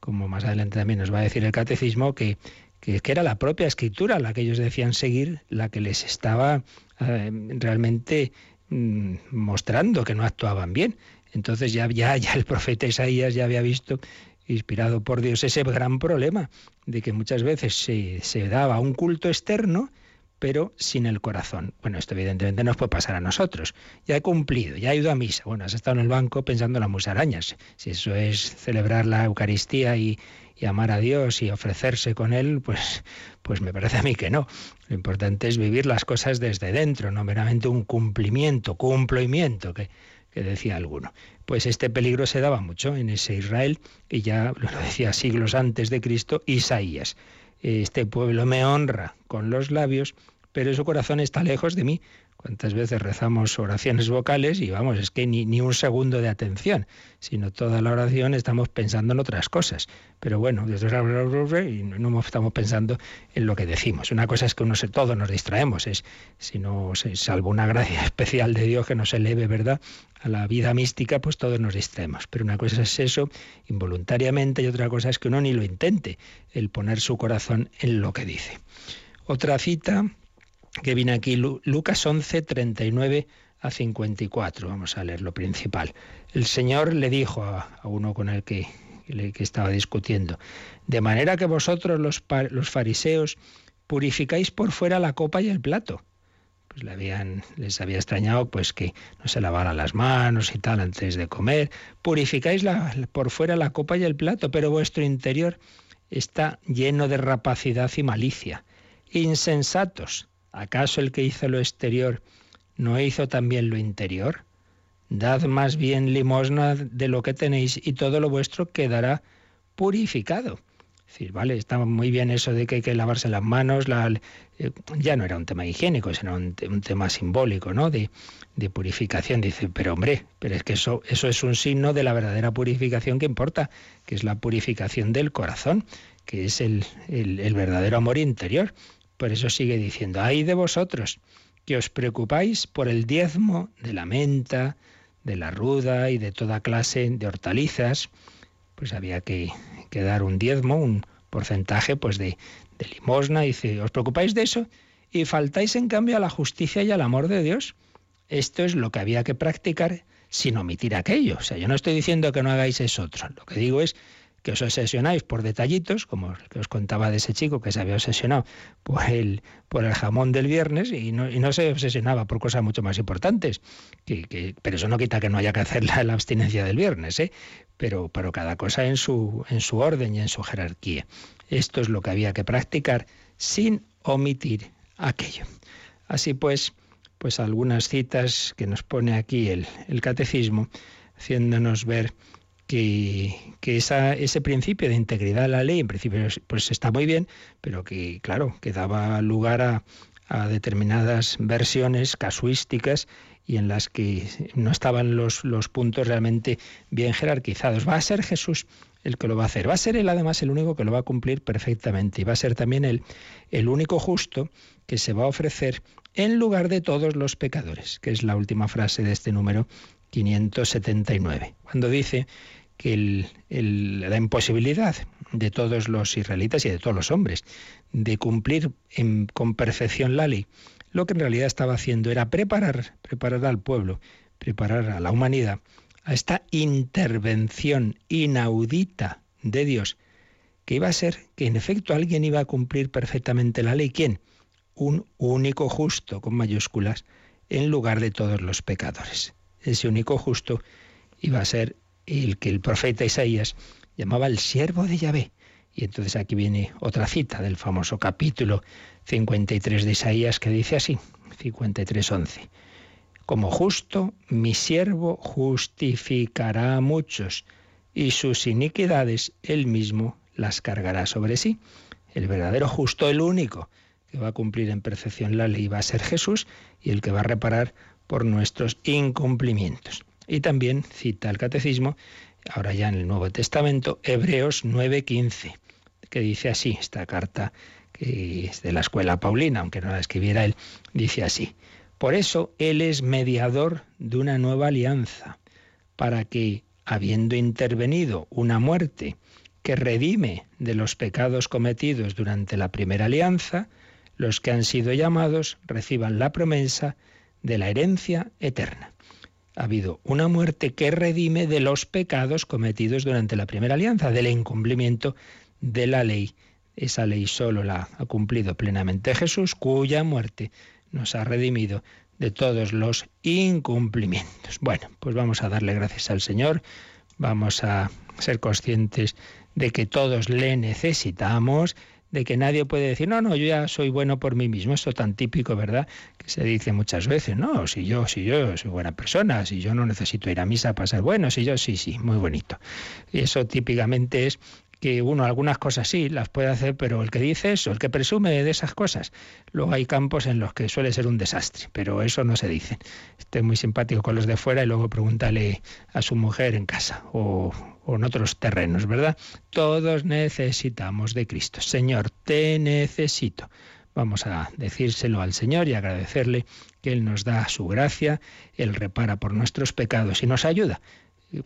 [0.01, 2.39] como más adelante también nos va a decir el catecismo, que,
[2.81, 6.65] que, era la propia escritura la que ellos decían seguir, la que les estaba
[6.99, 8.33] eh, realmente
[8.71, 10.97] mm, mostrando que no actuaban bien.
[11.33, 14.01] Entonces ya, ya, ya el profeta Isaías ya había visto,
[14.49, 16.51] inspirado por Dios, ese gran problema
[16.87, 19.93] de que muchas veces se, se daba un culto externo,
[20.41, 21.75] pero sin el corazón.
[21.83, 23.75] Bueno, esto evidentemente nos puede pasar a nosotros.
[24.07, 25.45] Ya he cumplido, ya he ido a misa.
[25.45, 27.57] Bueno, has estado en el banco pensando en las musarañas.
[27.77, 30.19] Si eso es celebrar la Eucaristía y,
[30.67, 33.03] amar a Dios y ofrecerse con Él, pues,
[33.41, 34.47] pues me parece a mí que no.
[34.89, 39.89] Lo importante es vivir las cosas desde dentro, no meramente un cumplimiento, cumplimiento, que,
[40.31, 41.13] que decía alguno.
[41.47, 45.89] Pues este peligro se daba mucho en ese Israel y ya lo decía siglos antes
[45.89, 47.17] de Cristo Isaías.
[47.63, 50.15] Este pueblo me honra con los labios,
[50.53, 52.01] pero su corazón está lejos de mí.
[52.37, 56.87] ¿Cuántas veces rezamos oraciones vocales y vamos, es que ni, ni, un segundo de atención,
[57.19, 59.89] sino toda la oración estamos pensando en otras cosas.
[60.21, 62.97] Pero bueno, y no estamos pensando
[63.35, 64.11] en lo que decimos.
[64.11, 66.03] Una cosa es que uno se, todos nos distraemos, es
[66.39, 69.79] si no, salvo una gracia especial de Dios que nos eleve, ¿verdad?
[70.23, 72.27] A la vida mística, pues todos nos distraemos.
[72.27, 73.29] Pero una cosa es eso
[73.67, 76.17] involuntariamente y otra cosa es que uno ni lo intente,
[76.55, 78.61] el poner su corazón en lo que dice.
[79.27, 80.07] Otra cita
[80.83, 83.27] que viene aquí, Lucas 11, 39
[83.61, 84.69] a 54.
[84.69, 85.95] Vamos a leer lo principal.
[86.33, 88.67] El Señor le dijo a, uno con el que,
[89.07, 90.39] que, estaba discutiendo,
[90.87, 93.37] de manera que vosotros los, los fariseos
[93.87, 96.03] purificáis por fuera la copa y el plato.
[96.69, 100.79] Pues le habían, les había extrañado pues que no se lavaran las manos y tal
[100.79, 101.71] antes de comer.
[102.01, 105.59] Purificáis la, por fuera la copa y el plato, pero vuestro interior
[106.11, 108.65] está lleno de rapacidad y malicia.
[109.11, 112.23] Insensatos, ¿Acaso el que hizo lo exterior
[112.77, 114.43] no hizo también lo interior?
[115.09, 119.23] Dad más bien limosna de lo que tenéis y todo lo vuestro quedará
[119.75, 120.61] purificado.
[121.07, 124.71] Es decir, vale, está muy bien eso de que hay que lavarse las manos, eh,
[124.99, 127.91] ya no era un tema higiénico, sino un, tema simbólico, ¿no?
[127.91, 128.09] De,
[128.73, 129.41] purificación.
[129.41, 133.19] Dice, pero hombre, pero es que eso, eso es un signo de la verdadera purificación
[133.19, 133.71] que importa,
[134.07, 135.85] que es la purificación del corazón,
[136.27, 136.85] que es el
[137.55, 138.73] verdadero amor interior.
[139.21, 141.21] Por eso sigue diciendo, ay de vosotros,
[141.67, 144.79] que os preocupáis por el diezmo de la menta,
[145.25, 148.09] de la ruda y de toda clase de hortalizas,
[148.77, 149.53] pues había que,
[149.93, 152.39] dar un diezmo, un porcentaje pues de,
[152.79, 153.43] de limosna.
[153.43, 154.67] Dice, ¿os preocupáis de eso?
[155.13, 157.75] Y faltáis en cambio a la justicia y al amor de Dios.
[158.31, 161.37] Esto es lo que había que practicar sin omitir aquello.
[161.39, 163.29] O sea, yo no estoy diciendo que no hagáis eso otro.
[163.37, 163.97] Lo que digo es
[164.43, 167.81] que os obsesionáis por detallitos, como el que os contaba de ese chico que se
[167.81, 168.45] había obsesionado
[168.83, 172.63] por el, por el jamón del viernes y no, y no se obsesionaba por cosas
[172.63, 173.61] mucho más importantes.
[174.05, 177.21] Que, pero eso no quita que no haya que hacer la, la abstinencia del viernes,
[177.21, 177.33] ¿eh?
[177.77, 181.07] pero, pero cada cosa en su, en su orden y en su jerarquía.
[181.49, 185.45] Esto es lo que había que practicar sin omitir aquello.
[186.07, 186.73] Así pues,
[187.19, 190.69] pues algunas citas que nos pone aquí el, el catecismo,
[191.17, 192.13] haciéndonos ver
[192.71, 197.27] que, ese principio de integridad de la ley, en principio, pues está muy bien,
[197.61, 199.83] pero que, claro, que daba lugar a,
[200.49, 203.09] determinadas versiones casuísticas
[203.45, 207.89] y en las que no estaban los, los puntos realmente bien jerarquizados.
[207.89, 208.69] Va a ser Jesús
[209.03, 209.69] el que lo va a hacer.
[209.69, 212.35] Va a ser él además el único que lo va a cumplir perfectamente y va
[212.35, 213.03] a ser también él
[213.51, 214.49] el único justo
[214.87, 215.83] que se va a ofrecer
[216.15, 219.67] en lugar de todos los pecadores, que es la última frase de este número
[220.11, 222.27] 579, cuando dice
[222.81, 224.97] que la imposibilidad
[225.33, 227.45] de todos los israelitas y de todos los hombres
[227.93, 228.71] de cumplir
[229.35, 230.47] con perfección la ley,
[230.91, 234.01] lo que en realidad estaba haciendo era preparar, preparar al pueblo,
[234.39, 235.61] preparar a la humanidad
[236.05, 239.99] a esta intervención inaudita de Dios,
[240.65, 243.91] que iba a ser que en efecto alguien iba a cumplir perfectamente la ley.
[243.91, 244.21] ¿Quién?
[244.75, 247.05] Un único justo, con mayúsculas,
[247.51, 249.35] en lugar de todos los pecadores.
[249.61, 250.63] Ese único justo
[251.21, 251.77] iba a ser
[252.11, 253.55] el que el profeta Isaías
[253.97, 255.31] llamaba el siervo de Yahvé.
[255.73, 258.63] Y entonces aquí viene otra cita del famoso capítulo
[259.05, 260.99] 53 de Isaías que dice así,
[261.43, 262.49] 53.11.
[263.25, 267.45] Como justo, mi siervo justificará a muchos
[267.95, 271.59] y sus iniquidades él mismo las cargará sobre sí.
[272.13, 273.69] El verdadero justo, el único
[274.11, 276.49] que va a cumplir en perfección la ley va a ser Jesús
[276.83, 277.73] y el que va a reparar
[278.09, 280.05] por nuestros incumplimientos.
[280.31, 281.97] Y también cita el catecismo,
[282.49, 285.59] ahora ya en el Nuevo Testamento, Hebreos 9:15,
[286.09, 287.53] que dice así, esta carta
[287.91, 290.55] que es de la escuela paulina, aunque no la escribiera él,
[290.93, 291.57] dice así,
[291.99, 295.41] por eso Él es mediador de una nueva alianza,
[295.97, 299.17] para que, habiendo intervenido una muerte
[299.65, 303.69] que redime de los pecados cometidos durante la primera alianza,
[304.17, 306.95] los que han sido llamados reciban la promesa
[307.43, 308.93] de la herencia eterna
[309.57, 314.27] ha habido una muerte que redime de los pecados cometidos durante la primera alianza, del
[314.27, 315.17] incumplimiento
[315.61, 316.35] de la ley.
[316.77, 320.51] Esa ley solo la ha cumplido plenamente Jesús, cuya muerte
[320.93, 321.83] nos ha redimido
[322.19, 324.59] de todos los incumplimientos.
[324.61, 326.63] Bueno, pues vamos a darle gracias al Señor,
[327.19, 329.17] vamos a ser conscientes
[329.55, 331.77] de que todos le necesitamos,
[332.11, 334.75] de que nadie puede decir, no, no, yo ya soy bueno por mí mismo.
[334.75, 335.87] Esto tan típico, ¿verdad?
[336.19, 339.75] Que se dice muchas veces, no, si yo, si yo soy buena persona, si yo
[339.75, 342.59] no necesito ir a misa para ser bueno, si yo sí, sí, muy bonito.
[343.13, 344.39] Y eso típicamente es
[344.81, 347.91] que uno algunas cosas sí las puede hacer, pero el que dice eso, el que
[347.91, 349.13] presume de esas cosas,
[349.53, 352.79] luego hay campos en los que suele ser un desastre, pero eso no se dice.
[353.19, 355.63] Esté muy simpático con los de fuera y luego pregúntale
[355.93, 357.53] a su mujer en casa o,
[357.85, 359.19] o en otros terrenos, ¿verdad?
[359.51, 361.61] Todos necesitamos de Cristo.
[361.61, 363.51] Señor, te necesito.
[363.95, 366.47] Vamos a decírselo al Señor y agradecerle
[366.81, 368.21] que Él nos da su gracia,
[368.55, 370.81] Él repara por nuestros pecados y nos ayuda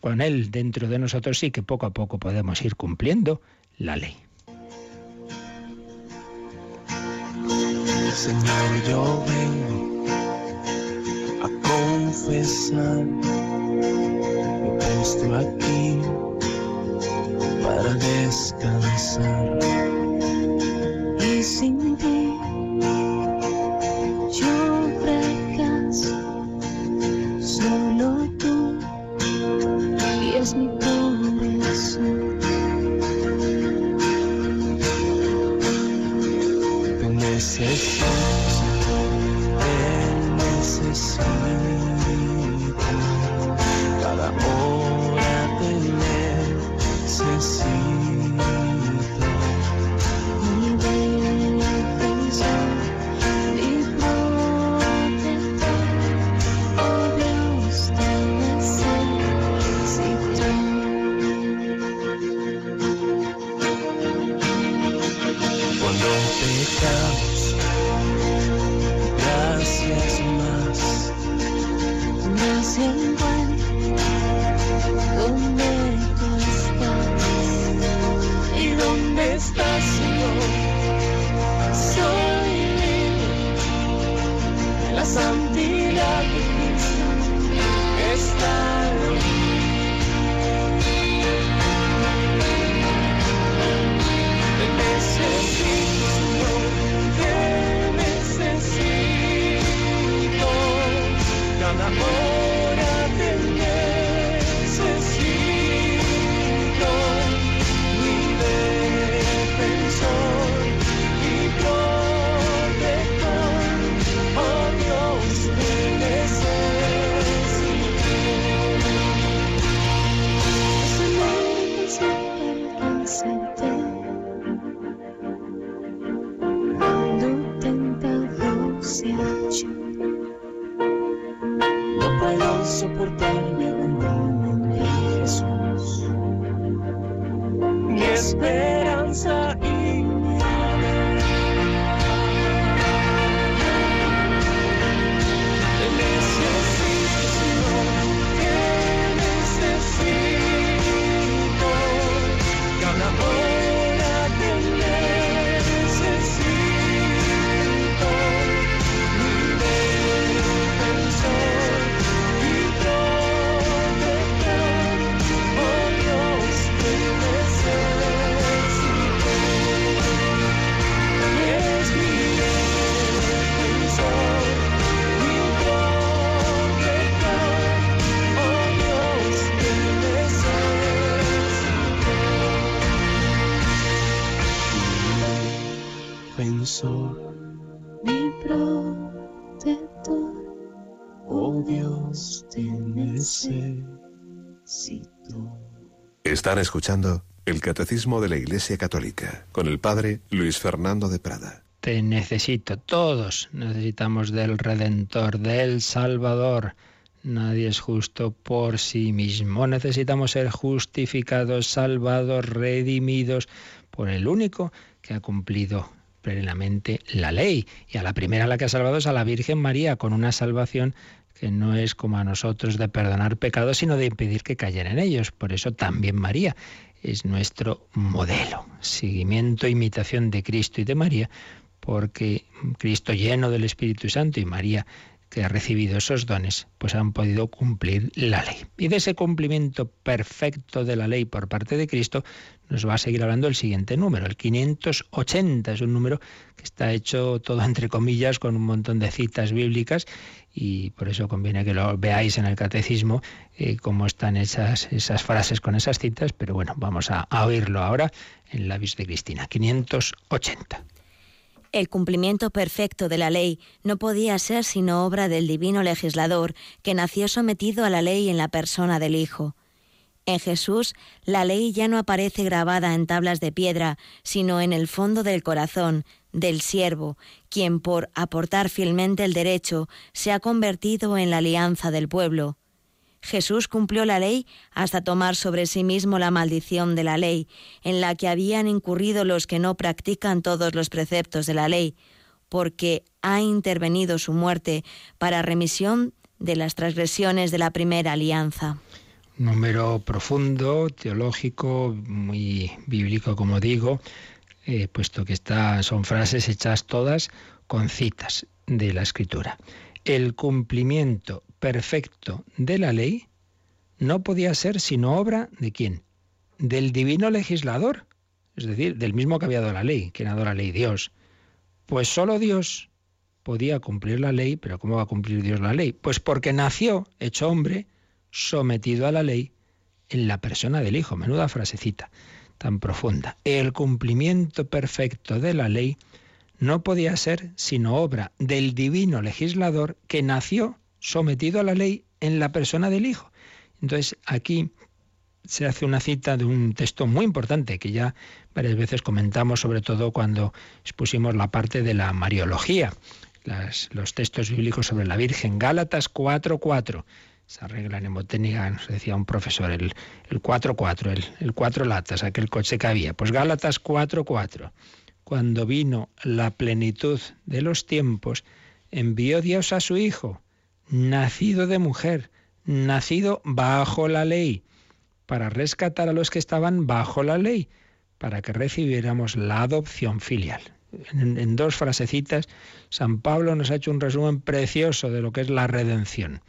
[0.00, 3.40] con Él dentro de nosotros sí que poco a poco podemos ir cumpliendo
[3.78, 4.16] la ley.
[8.14, 10.06] Señor, yo vengo
[11.42, 15.98] a confesar, me puesto aquí
[17.62, 19.73] para descansar.
[196.44, 201.62] Están escuchando el Catecismo de la Iglesia Católica con el Padre Luis Fernando de Prada.
[201.80, 206.74] Te necesito, todos necesitamos del Redentor, del Salvador.
[207.22, 209.66] Nadie es justo por sí mismo.
[209.66, 213.48] Necesitamos ser justificados, salvados, redimidos
[213.90, 215.88] por el único que ha cumplido
[216.20, 217.66] plenamente la ley.
[217.88, 220.12] Y a la primera a la que ha salvado es a la Virgen María, con
[220.12, 220.94] una salvación
[221.38, 224.98] que no es como a nosotros de perdonar pecados, sino de impedir que cayera en
[224.98, 225.32] ellos.
[225.32, 226.56] Por eso también María
[227.02, 228.66] es nuestro modelo.
[228.80, 231.30] Seguimiento, imitación de Cristo y de María,
[231.80, 232.46] porque
[232.78, 234.86] Cristo lleno del Espíritu Santo y María
[235.34, 238.66] que ha recibido esos dones, pues han podido cumplir la ley.
[238.78, 242.22] Y de ese cumplimiento perfecto de la ley por parte de Cristo
[242.68, 245.72] nos va a seguir hablando el siguiente número, el 580.
[245.72, 246.20] Es un número
[246.54, 250.06] que está hecho todo entre comillas con un montón de citas bíblicas
[250.54, 253.20] y por eso conviene que lo veáis en el catecismo
[253.56, 258.12] eh, cómo están esas, esas frases con esas citas, pero bueno, vamos a, oírlo ahora
[258.52, 259.48] en labios de Cristina.
[259.48, 260.84] 580.
[261.74, 266.94] El cumplimiento perfecto de la ley no podía ser sino obra del divino legislador que
[266.94, 269.56] nació sometido a la ley en la persona del Hijo.
[270.24, 270.94] En Jesús,
[271.24, 275.42] la ley ya no aparece grabada en tablas de piedra, sino en el fondo del
[275.42, 277.18] corazón del siervo,
[277.48, 282.56] quien por aportar fielmente el derecho se ha convertido en la alianza del pueblo.
[283.24, 287.48] Jesús cumplió la ley hasta tomar sobre sí mismo la maldición de la ley,
[287.82, 291.96] en la que habían incurrido los que no practican todos los preceptos de la ley,
[292.50, 294.84] porque ha intervenido su muerte
[295.16, 298.76] para remisión de las transgresiones de la primera alianza.
[299.38, 304.00] Número profundo, teológico, muy bíblico, como digo,
[304.66, 307.30] eh, puesto que está, son frases hechas todas
[307.66, 309.56] con citas de la Escritura.
[310.04, 313.28] El cumplimiento perfecto de la ley
[313.98, 316.02] no podía ser sino obra de quién?
[316.58, 318.06] Del divino legislador,
[318.54, 321.10] es decir, del mismo que había dado la ley, quien ha dado la ley, Dios.
[321.86, 322.90] Pues solo Dios
[323.42, 325.94] podía cumplir la ley, pero ¿cómo va a cumplir Dios la ley?
[325.94, 327.86] Pues porque nació, hecho hombre,
[328.30, 329.52] sometido a la ley
[330.10, 331.16] en la persona del Hijo.
[331.16, 332.10] Menuda frasecita
[332.58, 333.38] tan profunda.
[333.42, 335.96] El cumplimiento perfecto de la ley
[336.58, 342.38] no podía ser sino obra del divino legislador que nació sometido a la ley en
[342.38, 343.30] la persona del Hijo.
[343.82, 344.70] Entonces aquí
[345.44, 348.14] se hace una cita de un texto muy importante que ya
[348.54, 352.94] varias veces comentamos, sobre todo cuando expusimos la parte de la Mariología,
[353.90, 357.04] los textos bíblicos sobre la Virgen, Gálatas 4.4.
[357.46, 359.92] Esa regla mnemotécnica, nos decía un profesor, el
[360.30, 363.12] 4.4, el, el, cuatro latas, aquel coche que había.
[363.12, 364.72] Pues Gálatas 4.4.
[365.24, 368.44] Cuando vino la plenitud de los tiempos,
[368.90, 370.40] envió Dios a su Hijo,
[370.88, 372.30] nacido de mujer,
[372.64, 374.62] nacido bajo la ley,
[375.26, 377.68] para rescatar a los que estaban bajo la ley,
[378.18, 380.62] para que recibiéramos la adopción filial.
[381.12, 382.48] En, dos frasecitas,
[382.88, 386.40] San Pablo nos ha hecho un resumen precioso de lo que es la redención.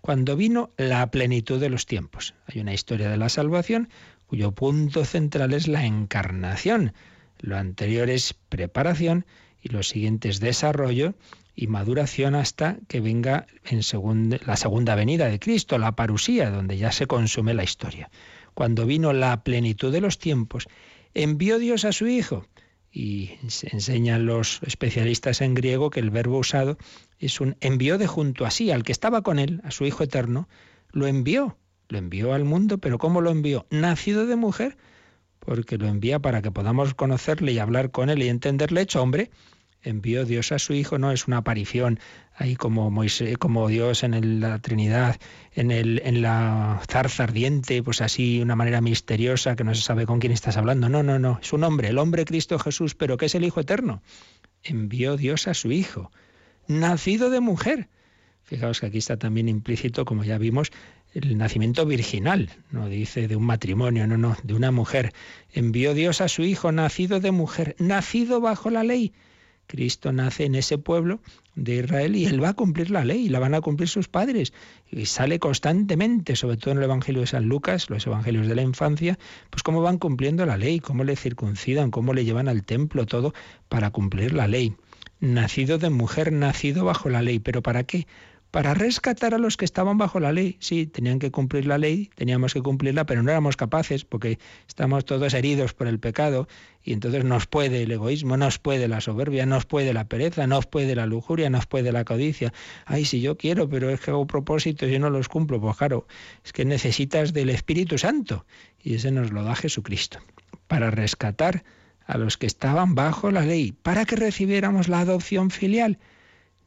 [0.00, 2.34] Cuando vino la plenitud de los tiempos.
[2.46, 3.88] Hay una historia de la salvación
[4.26, 6.92] cuyo punto central es la encarnación.
[7.40, 9.26] Lo anterior es preparación
[9.60, 11.14] y lo siguiente es desarrollo
[11.60, 13.80] y maduración hasta que venga en
[14.46, 18.12] la segunda venida de Cristo, la parusía, donde ya se consume la historia.
[18.54, 20.68] Cuando vino la plenitud de los tiempos,
[21.14, 22.46] envió Dios a su Hijo.
[22.92, 26.78] Y se enseñan los especialistas en griego que el verbo usado
[27.18, 30.04] es un envió de junto a sí, al que estaba con él, a su Hijo
[30.04, 30.48] eterno,
[30.92, 33.66] lo envió, lo envió al mundo, pero ¿cómo lo envió?
[33.70, 34.76] Nacido de mujer,
[35.40, 39.32] porque lo envía para que podamos conocerle y hablar con él y entenderle hecho hombre
[39.82, 42.00] envió Dios a su Hijo, no es una aparición
[42.34, 45.16] ahí como Moisés, como Dios en la Trinidad,
[45.52, 50.06] en, el, en la zarza ardiente, pues así, una manera misteriosa que no se sabe
[50.06, 50.88] con quién estás hablando.
[50.88, 53.60] No, no, no, es un hombre, el hombre Cristo Jesús, pero que es el Hijo
[53.60, 54.02] eterno.
[54.62, 56.10] Envió Dios a su Hijo,
[56.66, 57.88] nacido de mujer.
[58.42, 60.70] Fijaos que aquí está también implícito, como ya vimos,
[61.12, 65.12] el nacimiento virginal, no dice de un matrimonio, no, no, de una mujer.
[65.52, 69.12] Envió Dios a su Hijo, nacido de mujer, nacido bajo la ley
[69.68, 71.20] Cristo nace en ese pueblo
[71.54, 74.52] de Israel y él va a cumplir la ley, la van a cumplir sus padres.
[74.90, 78.62] Y sale constantemente, sobre todo en el Evangelio de San Lucas, los Evangelios de la
[78.62, 79.18] infancia,
[79.50, 83.34] pues cómo van cumpliendo la ley, cómo le circuncidan, cómo le llevan al templo, todo
[83.68, 84.74] para cumplir la ley.
[85.20, 87.38] Nacido de mujer, nacido bajo la ley.
[87.38, 88.06] ¿Pero para qué?
[88.58, 90.56] Para rescatar a los que estaban bajo la ley.
[90.58, 95.04] Sí, tenían que cumplir la ley, teníamos que cumplirla, pero no éramos capaces porque estamos
[95.04, 96.48] todos heridos por el pecado
[96.82, 100.66] y entonces nos puede el egoísmo, nos puede la soberbia, nos puede la pereza, nos
[100.66, 102.52] puede la lujuria, nos puede la codicia.
[102.84, 105.60] Ay, si yo quiero, pero es que hago propósitos y no los cumplo.
[105.60, 106.08] Pues claro,
[106.44, 108.44] es que necesitas del Espíritu Santo
[108.82, 110.18] y ese nos lo da Jesucristo
[110.66, 111.62] para rescatar
[112.06, 116.00] a los que estaban bajo la ley, para que recibiéramos la adopción filial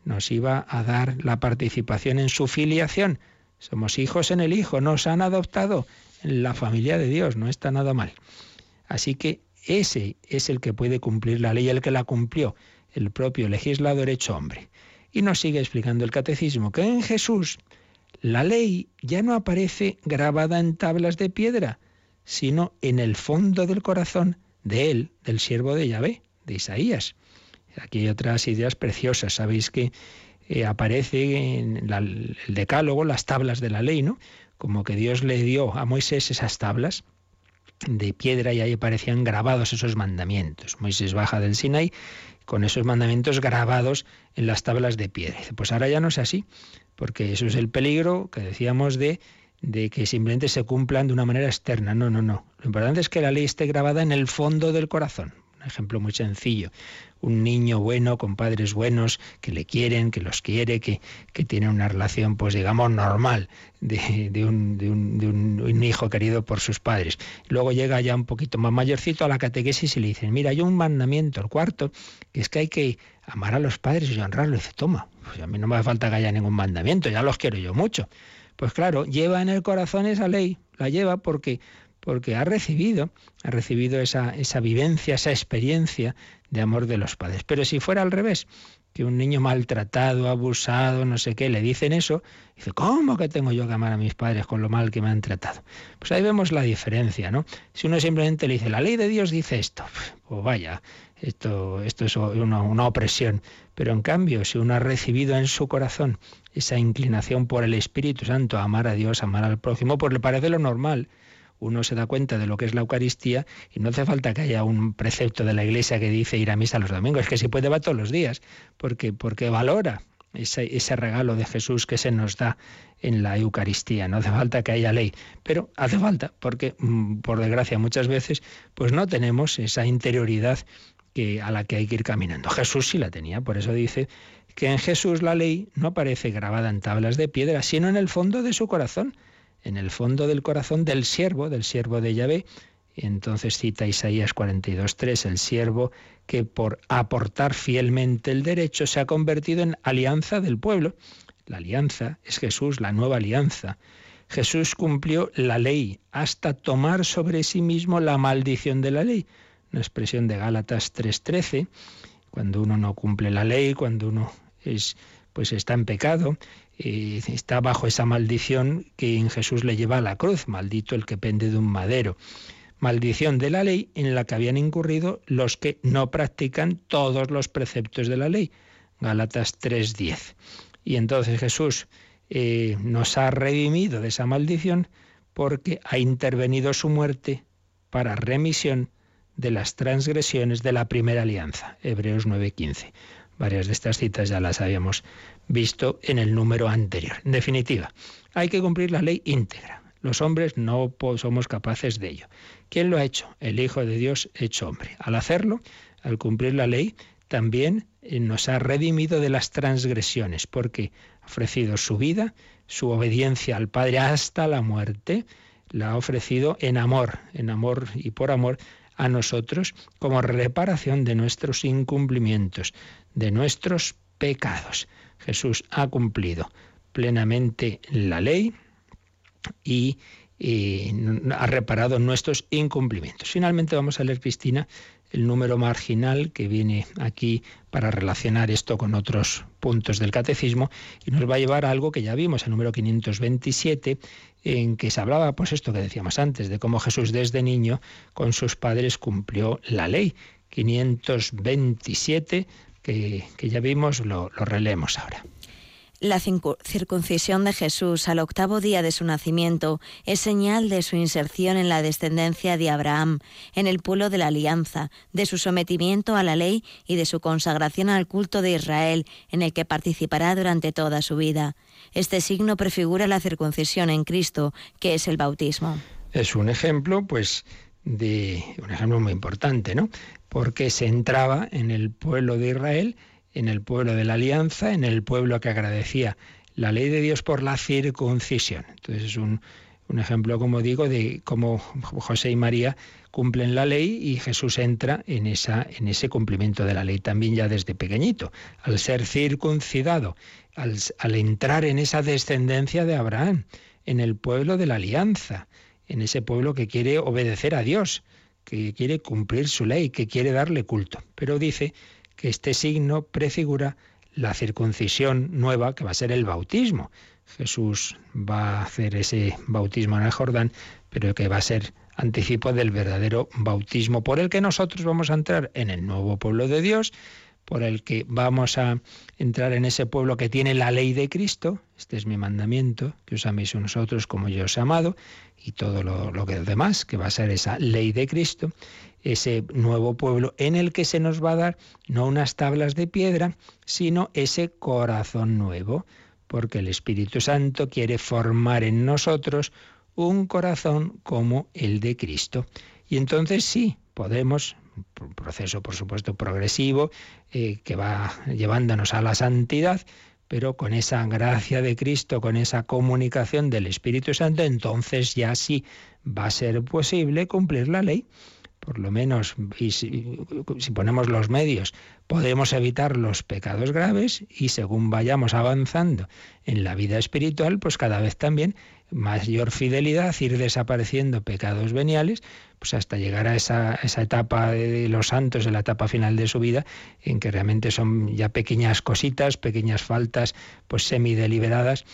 [0.05, 3.19] nos iba a dar la participación en su filiación.
[3.59, 5.85] Somos hijos en el Hijo, nos han adoptado
[6.23, 8.13] en la familia de Dios, no está nada mal.
[8.87, 12.55] Así que ese es el que puede cumplir la ley, el que la cumplió,
[12.93, 14.69] el propio legislador hecho hombre.
[15.11, 17.59] Y nos sigue explicando el catecismo que en Jesús
[18.21, 21.79] la ley ya no aparece grabada en tablas de piedra,
[22.23, 27.15] sino en el fondo del corazón de él, del siervo de Yahvé, de Isaías.
[27.77, 29.33] Aquí hay otras ideas preciosas.
[29.35, 29.91] Sabéis que
[30.49, 34.19] eh, aparece en la- el decálogo, las tablas de la ley, ¿no?
[34.57, 37.03] Como que Dios le dio a Moisés esas tablas
[37.87, 40.79] de piedra y ahí aparecían grabados esos mandamientos.
[40.81, 41.91] Moisés baja del Sinai
[42.45, 44.05] con esos mandamientos grabados
[44.35, 45.37] en las tablas de piedra.
[45.39, 46.45] Dice, pues ahora ya no es así,
[46.95, 49.19] porque eso es el peligro que decíamos de,
[49.61, 51.95] de que simplemente se cumplan de una manera externa.
[51.95, 52.45] No, no, no.
[52.59, 55.33] Lo importante es que la ley esté grabada en el fondo del corazón.
[55.61, 56.71] Un ejemplo muy sencillo.
[57.21, 61.01] Un niño bueno, con padres buenos, que le quieren, que los quiere, que,
[61.33, 63.47] que tiene una relación, pues digamos, normal
[63.79, 67.19] de, de un, de un- de un- hijo querido por sus padres.
[67.47, 70.61] Luego llega ya un poquito más mayorcito a la catequesis y le dicen, mira, hay
[70.61, 71.91] un mandamiento, el cuarto,
[72.31, 72.97] que es que hay que
[73.27, 74.61] amar a los padres y honrarlos.
[74.61, 77.37] Dice, toma, pues a mí no me hace falta que haya ningún mandamiento, ya los
[77.37, 78.09] quiero yo mucho.
[78.55, 81.59] Pues claro, lleva en el corazón esa ley, la lleva porque
[82.01, 83.11] porque ha recibido,
[83.43, 86.15] ha recibido esa, esa vivencia, esa experiencia
[86.49, 87.43] de amor de los padres.
[87.45, 88.47] Pero si fuera al revés,
[88.93, 92.23] que un niño maltratado, abusado, no sé qué, le dicen eso,
[92.55, 95.09] dice, ¿cómo que tengo yo que amar a mis padres con lo mal que me
[95.09, 95.63] han tratado?
[95.99, 97.45] Pues ahí vemos la diferencia, ¿no?
[97.73, 99.85] Si uno simplemente le dice, la ley de Dios dice esto,
[100.27, 100.81] pues vaya,
[101.21, 103.41] esto, esto es una, una opresión.
[103.75, 106.17] Pero en cambio, si uno ha recibido en su corazón
[106.53, 110.11] esa inclinación por el Espíritu Santo a amar a Dios, a amar al prójimo, pues
[110.11, 111.07] le parece lo normal
[111.61, 114.41] uno se da cuenta de lo que es la Eucaristía y no hace falta que
[114.41, 117.47] haya un precepto de la Iglesia que dice ir a misa los domingos, que si
[117.47, 118.41] puede va todos los días,
[118.77, 120.01] porque, porque valora
[120.33, 122.57] ese, ese regalo de Jesús que se nos da
[122.99, 124.07] en la Eucaristía.
[124.07, 128.41] No hace falta que haya ley, pero hace falta, porque mm, por desgracia muchas veces
[128.73, 130.59] pues no tenemos esa interioridad
[131.13, 132.49] que, a la que hay que ir caminando.
[132.49, 134.07] Jesús sí la tenía, por eso dice
[134.55, 138.09] que en Jesús la ley no aparece grabada en tablas de piedra, sino en el
[138.09, 139.15] fondo de su corazón
[139.63, 142.45] en el fondo del corazón del siervo, del siervo de Yahvé.
[142.93, 145.91] Y entonces cita Isaías 42.3, el siervo
[146.25, 150.95] que por aportar fielmente el derecho se ha convertido en alianza del pueblo.
[151.45, 153.77] La alianza es Jesús, la nueva alianza.
[154.27, 159.25] Jesús cumplió la ley hasta tomar sobre sí mismo la maldición de la ley.
[159.71, 161.67] Una expresión de Gálatas 3.13,
[162.29, 164.31] cuando uno no cumple la ley, cuando uno
[164.63, 164.95] es
[165.33, 166.37] pues está en pecado,
[166.83, 171.05] eh, está bajo esa maldición que en Jesús le lleva a la cruz, maldito el
[171.05, 172.17] que pende de un madero.
[172.79, 177.47] Maldición de la ley en la que habían incurrido los que no practican todos los
[177.49, 178.51] preceptos de la ley.
[178.99, 180.35] Gálatas 3:10.
[180.83, 181.87] Y entonces Jesús
[182.31, 184.87] eh, nos ha redimido de esa maldición
[185.33, 187.43] porque ha intervenido su muerte
[187.91, 188.89] para remisión
[189.35, 191.77] de las transgresiones de la primera alianza.
[191.83, 192.91] Hebreos 9:15.
[193.41, 195.03] Varias de estas citas ya las habíamos
[195.47, 197.17] visto en el número anterior.
[197.25, 197.91] En definitiva,
[198.35, 199.81] hay que cumplir la ley íntegra.
[200.03, 202.27] Los hombres no somos capaces de ello.
[202.69, 203.35] ¿Quién lo ha hecho?
[203.39, 204.95] El Hijo de Dios hecho hombre.
[204.99, 205.59] Al hacerlo,
[206.03, 206.93] al cumplir la ley,
[207.29, 210.91] también nos ha redimido de las transgresiones, porque
[211.23, 212.35] ha ofrecido su vida,
[212.67, 215.25] su obediencia al Padre hasta la muerte,
[215.71, 218.59] la ha ofrecido en amor, en amor y por amor
[218.97, 222.73] a nosotros como reparación de nuestros incumplimientos,
[223.13, 224.87] de nuestros pecados.
[225.19, 226.51] Jesús ha cumplido
[226.91, 228.53] plenamente la ley
[229.63, 229.97] y,
[230.37, 230.91] y,
[231.31, 233.29] ha reparado nuestros incumplimientos.
[233.29, 234.67] Finalmente vamos a leer, Cristina,
[235.11, 240.69] el número marginal que viene aquí para relacionar esto con otros puntos del catecismo
[241.05, 243.97] y nos va a llevar a algo que ya vimos, el número 527,
[244.43, 247.81] en que se hablaba, pues esto que decíamos antes, de cómo Jesús desde niño
[248.13, 250.15] con sus padres cumplió la ley.
[250.49, 252.47] 527,
[252.81, 255.23] que, que ya vimos, lo, lo releemos ahora.
[256.01, 261.57] La circuncisión de Jesús al octavo día de su nacimiento es señal de su inserción
[261.57, 263.19] en la descendencia de Abraham,
[263.53, 267.19] en el pueblo de la alianza, de su sometimiento a la ley y de su
[267.19, 271.55] consagración al culto de Israel, en el que participará durante toda su vida.
[271.93, 275.77] Este signo prefigura la circuncisión en Cristo, que es el bautismo.
[276.13, 277.45] Es un ejemplo, pues,
[277.83, 279.87] de un ejemplo muy importante, ¿no?
[280.31, 282.95] Porque se entraba en el pueblo de Israel
[283.33, 286.17] en el pueblo de la alianza, en el pueblo que agradecía
[286.55, 288.65] la ley de Dios por la circuncisión.
[288.69, 289.41] Entonces es un,
[289.97, 292.77] ejemplo, como digo, de cómo José y María
[293.11, 297.35] cumplen la ley y Jesús entra en, esa, en ese cumplimiento de la ley también
[297.35, 298.31] ya desde pequeñito.
[298.61, 300.15] Al ser circuncidado,
[300.55, 303.45] al entrar en esa descendencia de Abraham,
[303.85, 305.47] en el pueblo de la alianza,
[305.87, 308.03] en ese pueblo que quiere obedecer a Dios,
[308.43, 310.99] que quiere cumplir su ley, que quiere darle culto.
[311.15, 311.73] Pero dice
[312.15, 313.77] que este signo prefigura
[314.13, 316.91] la circuncisión nueva que va a ser el bautismo.
[317.37, 320.51] Jesús va a hacer ese bautismo en el Jordán,
[320.89, 325.13] pero que va a ser anticipo del verdadero bautismo por el que nosotros vamos a
[325.13, 326.91] entrar en el nuevo pueblo de Dios,
[327.45, 328.79] por el que vamos a
[329.17, 333.15] entrar en ese pueblo que tiene la ley de Cristo, este es mi mandamiento, que
[333.15, 334.95] os améis unos a otros como yo os he amado,
[335.37, 338.51] y todo lo, lo que demás, que va a ser esa ley de Cristo,
[339.03, 342.87] ese nuevo pueblo en el que se nos va a dar no unas tablas de
[342.87, 343.35] piedra,
[343.65, 345.85] sino ese corazón nuevo,
[346.27, 349.51] porque el Espíritu Santo quiere formar en nosotros
[349.95, 352.45] un corazón como el de Cristo.
[352.87, 354.55] Y entonces sí, podemos,
[355.01, 356.91] un proceso por supuesto progresivo,
[357.31, 359.81] eh, que va llevándonos a la santidad,
[360.27, 365.65] pero con esa gracia de Cristo, con esa comunicación del Espíritu Santo, entonces ya sí
[366.05, 368.05] va a ser posible cumplir la ley.
[368.61, 370.19] Por lo menos, y si,
[370.59, 371.73] si, ponemos los medios,
[372.05, 376.07] podemos evitar los pecados graves y según vayamos avanzando
[376.45, 378.55] en la vida espiritual, pues cada vez también
[378.91, 382.21] mayor fidelidad, ir desapareciendo pecados veniales,
[382.59, 386.27] pues hasta llegar a esa, esa etapa de los santos, de la etapa final de
[386.27, 386.65] su vida,
[387.01, 390.35] en que realmente son ya pequeñas cositas, pequeñas faltas,
[390.67, 391.85] pues semi-deliberadas,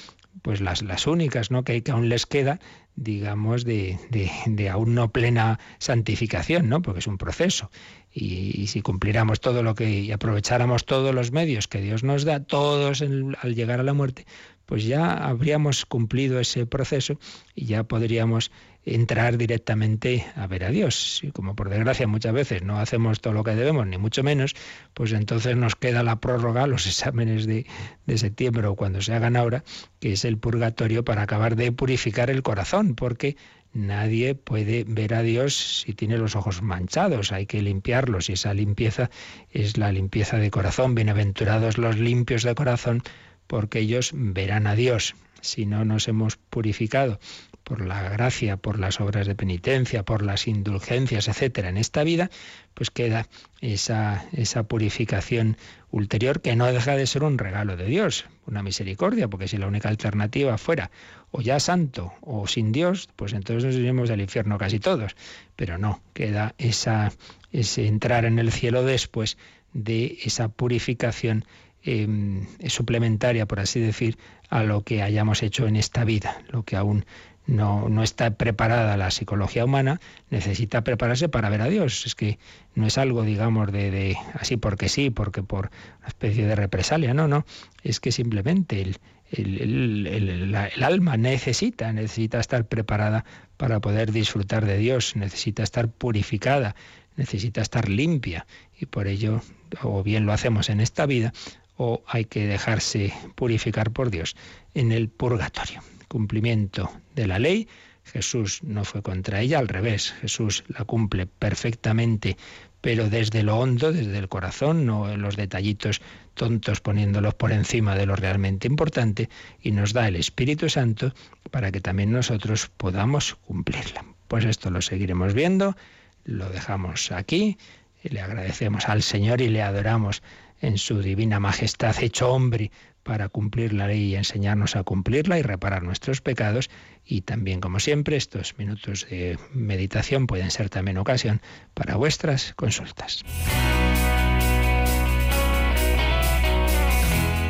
[0.42, 1.64] pues las, las únicas ¿no?
[1.64, 2.60] que, que aún les queda
[2.98, 6.82] digamos, de, de, de, aún no plena santificación, ¿no?
[6.82, 7.70] Porque es un proceso.
[8.12, 12.44] Y, si cumpliéramos todo lo que y aprovecháramos todos los medios que Dios nos da,
[12.44, 14.26] todos al llegar a la muerte,
[14.68, 17.18] pues ya habríamos cumplido ese proceso
[17.56, 18.52] y ya podríamos
[18.86, 21.22] entrar directamente a ver a Dios.
[21.24, 24.56] Y como por desgracia muchas veces no hacemos todo lo que debemos, ni mucho menos,
[24.94, 27.66] pues entonces nos queda la prórroga, los exámenes de,
[28.06, 29.64] de septiembre o cuando se hagan ahora,
[30.00, 33.36] que es el purgatorio para acabar de purificar el corazón, porque
[33.74, 38.54] nadie puede ver a Dios si tiene los ojos manchados, hay que limpiarlos y esa
[38.54, 39.10] limpieza
[39.52, 40.96] es la limpieza de corazón.
[40.96, 43.04] Bienaventurados los limpios de corazón,
[43.48, 45.16] porque ellos verán a Dios.
[45.42, 47.20] Si no nos hemos purificado
[47.68, 52.30] por la gracia, por las obras de penitencia, por las indulgencias, etcétera, en esta vida,
[52.74, 53.28] pues queda
[53.60, 55.58] esa, esa purificación
[55.92, 59.68] ulterior que no deja de ser un regalo de Dios, una misericordia, porque si la
[59.68, 60.92] única alternativa fuera
[61.32, 65.18] o ya santo o sin Dios, pues entonces nos iremos al infierno casi todos.
[65.58, 67.12] Pero no, queda esa,
[67.52, 69.38] ese entrar en el cielo después
[69.74, 71.44] de esa purificación
[71.88, 74.18] eh, suplementaria, por así decir,
[74.50, 77.06] a lo que hayamos hecho en esta vida, lo que aún
[77.46, 82.06] no, no, está preparada la psicología humana, necesita prepararse para ver a Dios.
[82.06, 82.40] Es que
[82.76, 87.14] no es algo, digamos, de, de así porque sí, porque por una especie de represalia,
[87.14, 87.46] no, no.
[87.84, 88.98] Es que simplemente el,
[89.32, 93.24] el, el, el, alma necesita, necesita estar preparada
[93.56, 96.76] para poder disfrutar de Dios, necesita estar purificada,
[97.16, 98.46] necesita estar limpia.
[98.78, 99.42] Y por ello,
[99.82, 101.34] o bien lo hacemos en esta vida,
[101.78, 104.36] o hay que dejarse purificar por Dios
[104.74, 107.68] en el purgatorio cumplimiento de la ley.
[108.04, 112.38] Jesús no fue contra ella, al revés, Jesús la cumple perfectamente,
[112.80, 116.02] pero desde lo hondo, desde el corazón, no los detallitos
[116.34, 119.30] tontos poniéndolos por encima de lo realmente importante,
[119.62, 121.14] y nos da el Espíritu Santo
[121.52, 124.06] para que también nosotros podamos cumplirla.
[124.30, 125.76] Pues esto lo seguiremos viendo,
[126.24, 127.58] lo dejamos aquí,
[128.04, 130.22] y le agradecemos al Señor y le adoramos
[130.62, 132.72] en su divina majestad, hecho hombre
[133.04, 136.70] para cumplir la ley y enseñarnos a cumplirla y reparar nuestros pecados.
[137.06, 141.42] Y también, como siempre, estos minutos de meditación pueden ser también ocasión
[141.74, 143.24] para vuestras consultas.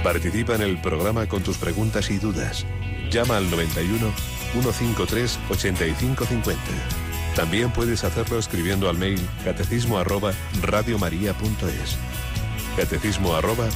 [0.03, 2.65] Participa en el programa con tus preguntas y dudas.
[3.11, 4.11] Llama al 91
[4.53, 6.61] 153 8550.
[7.35, 11.97] También puedes hacerlo escribiendo al mail catecismo arroba radiomaria.es.
[12.78, 13.67] Catecismo arroba.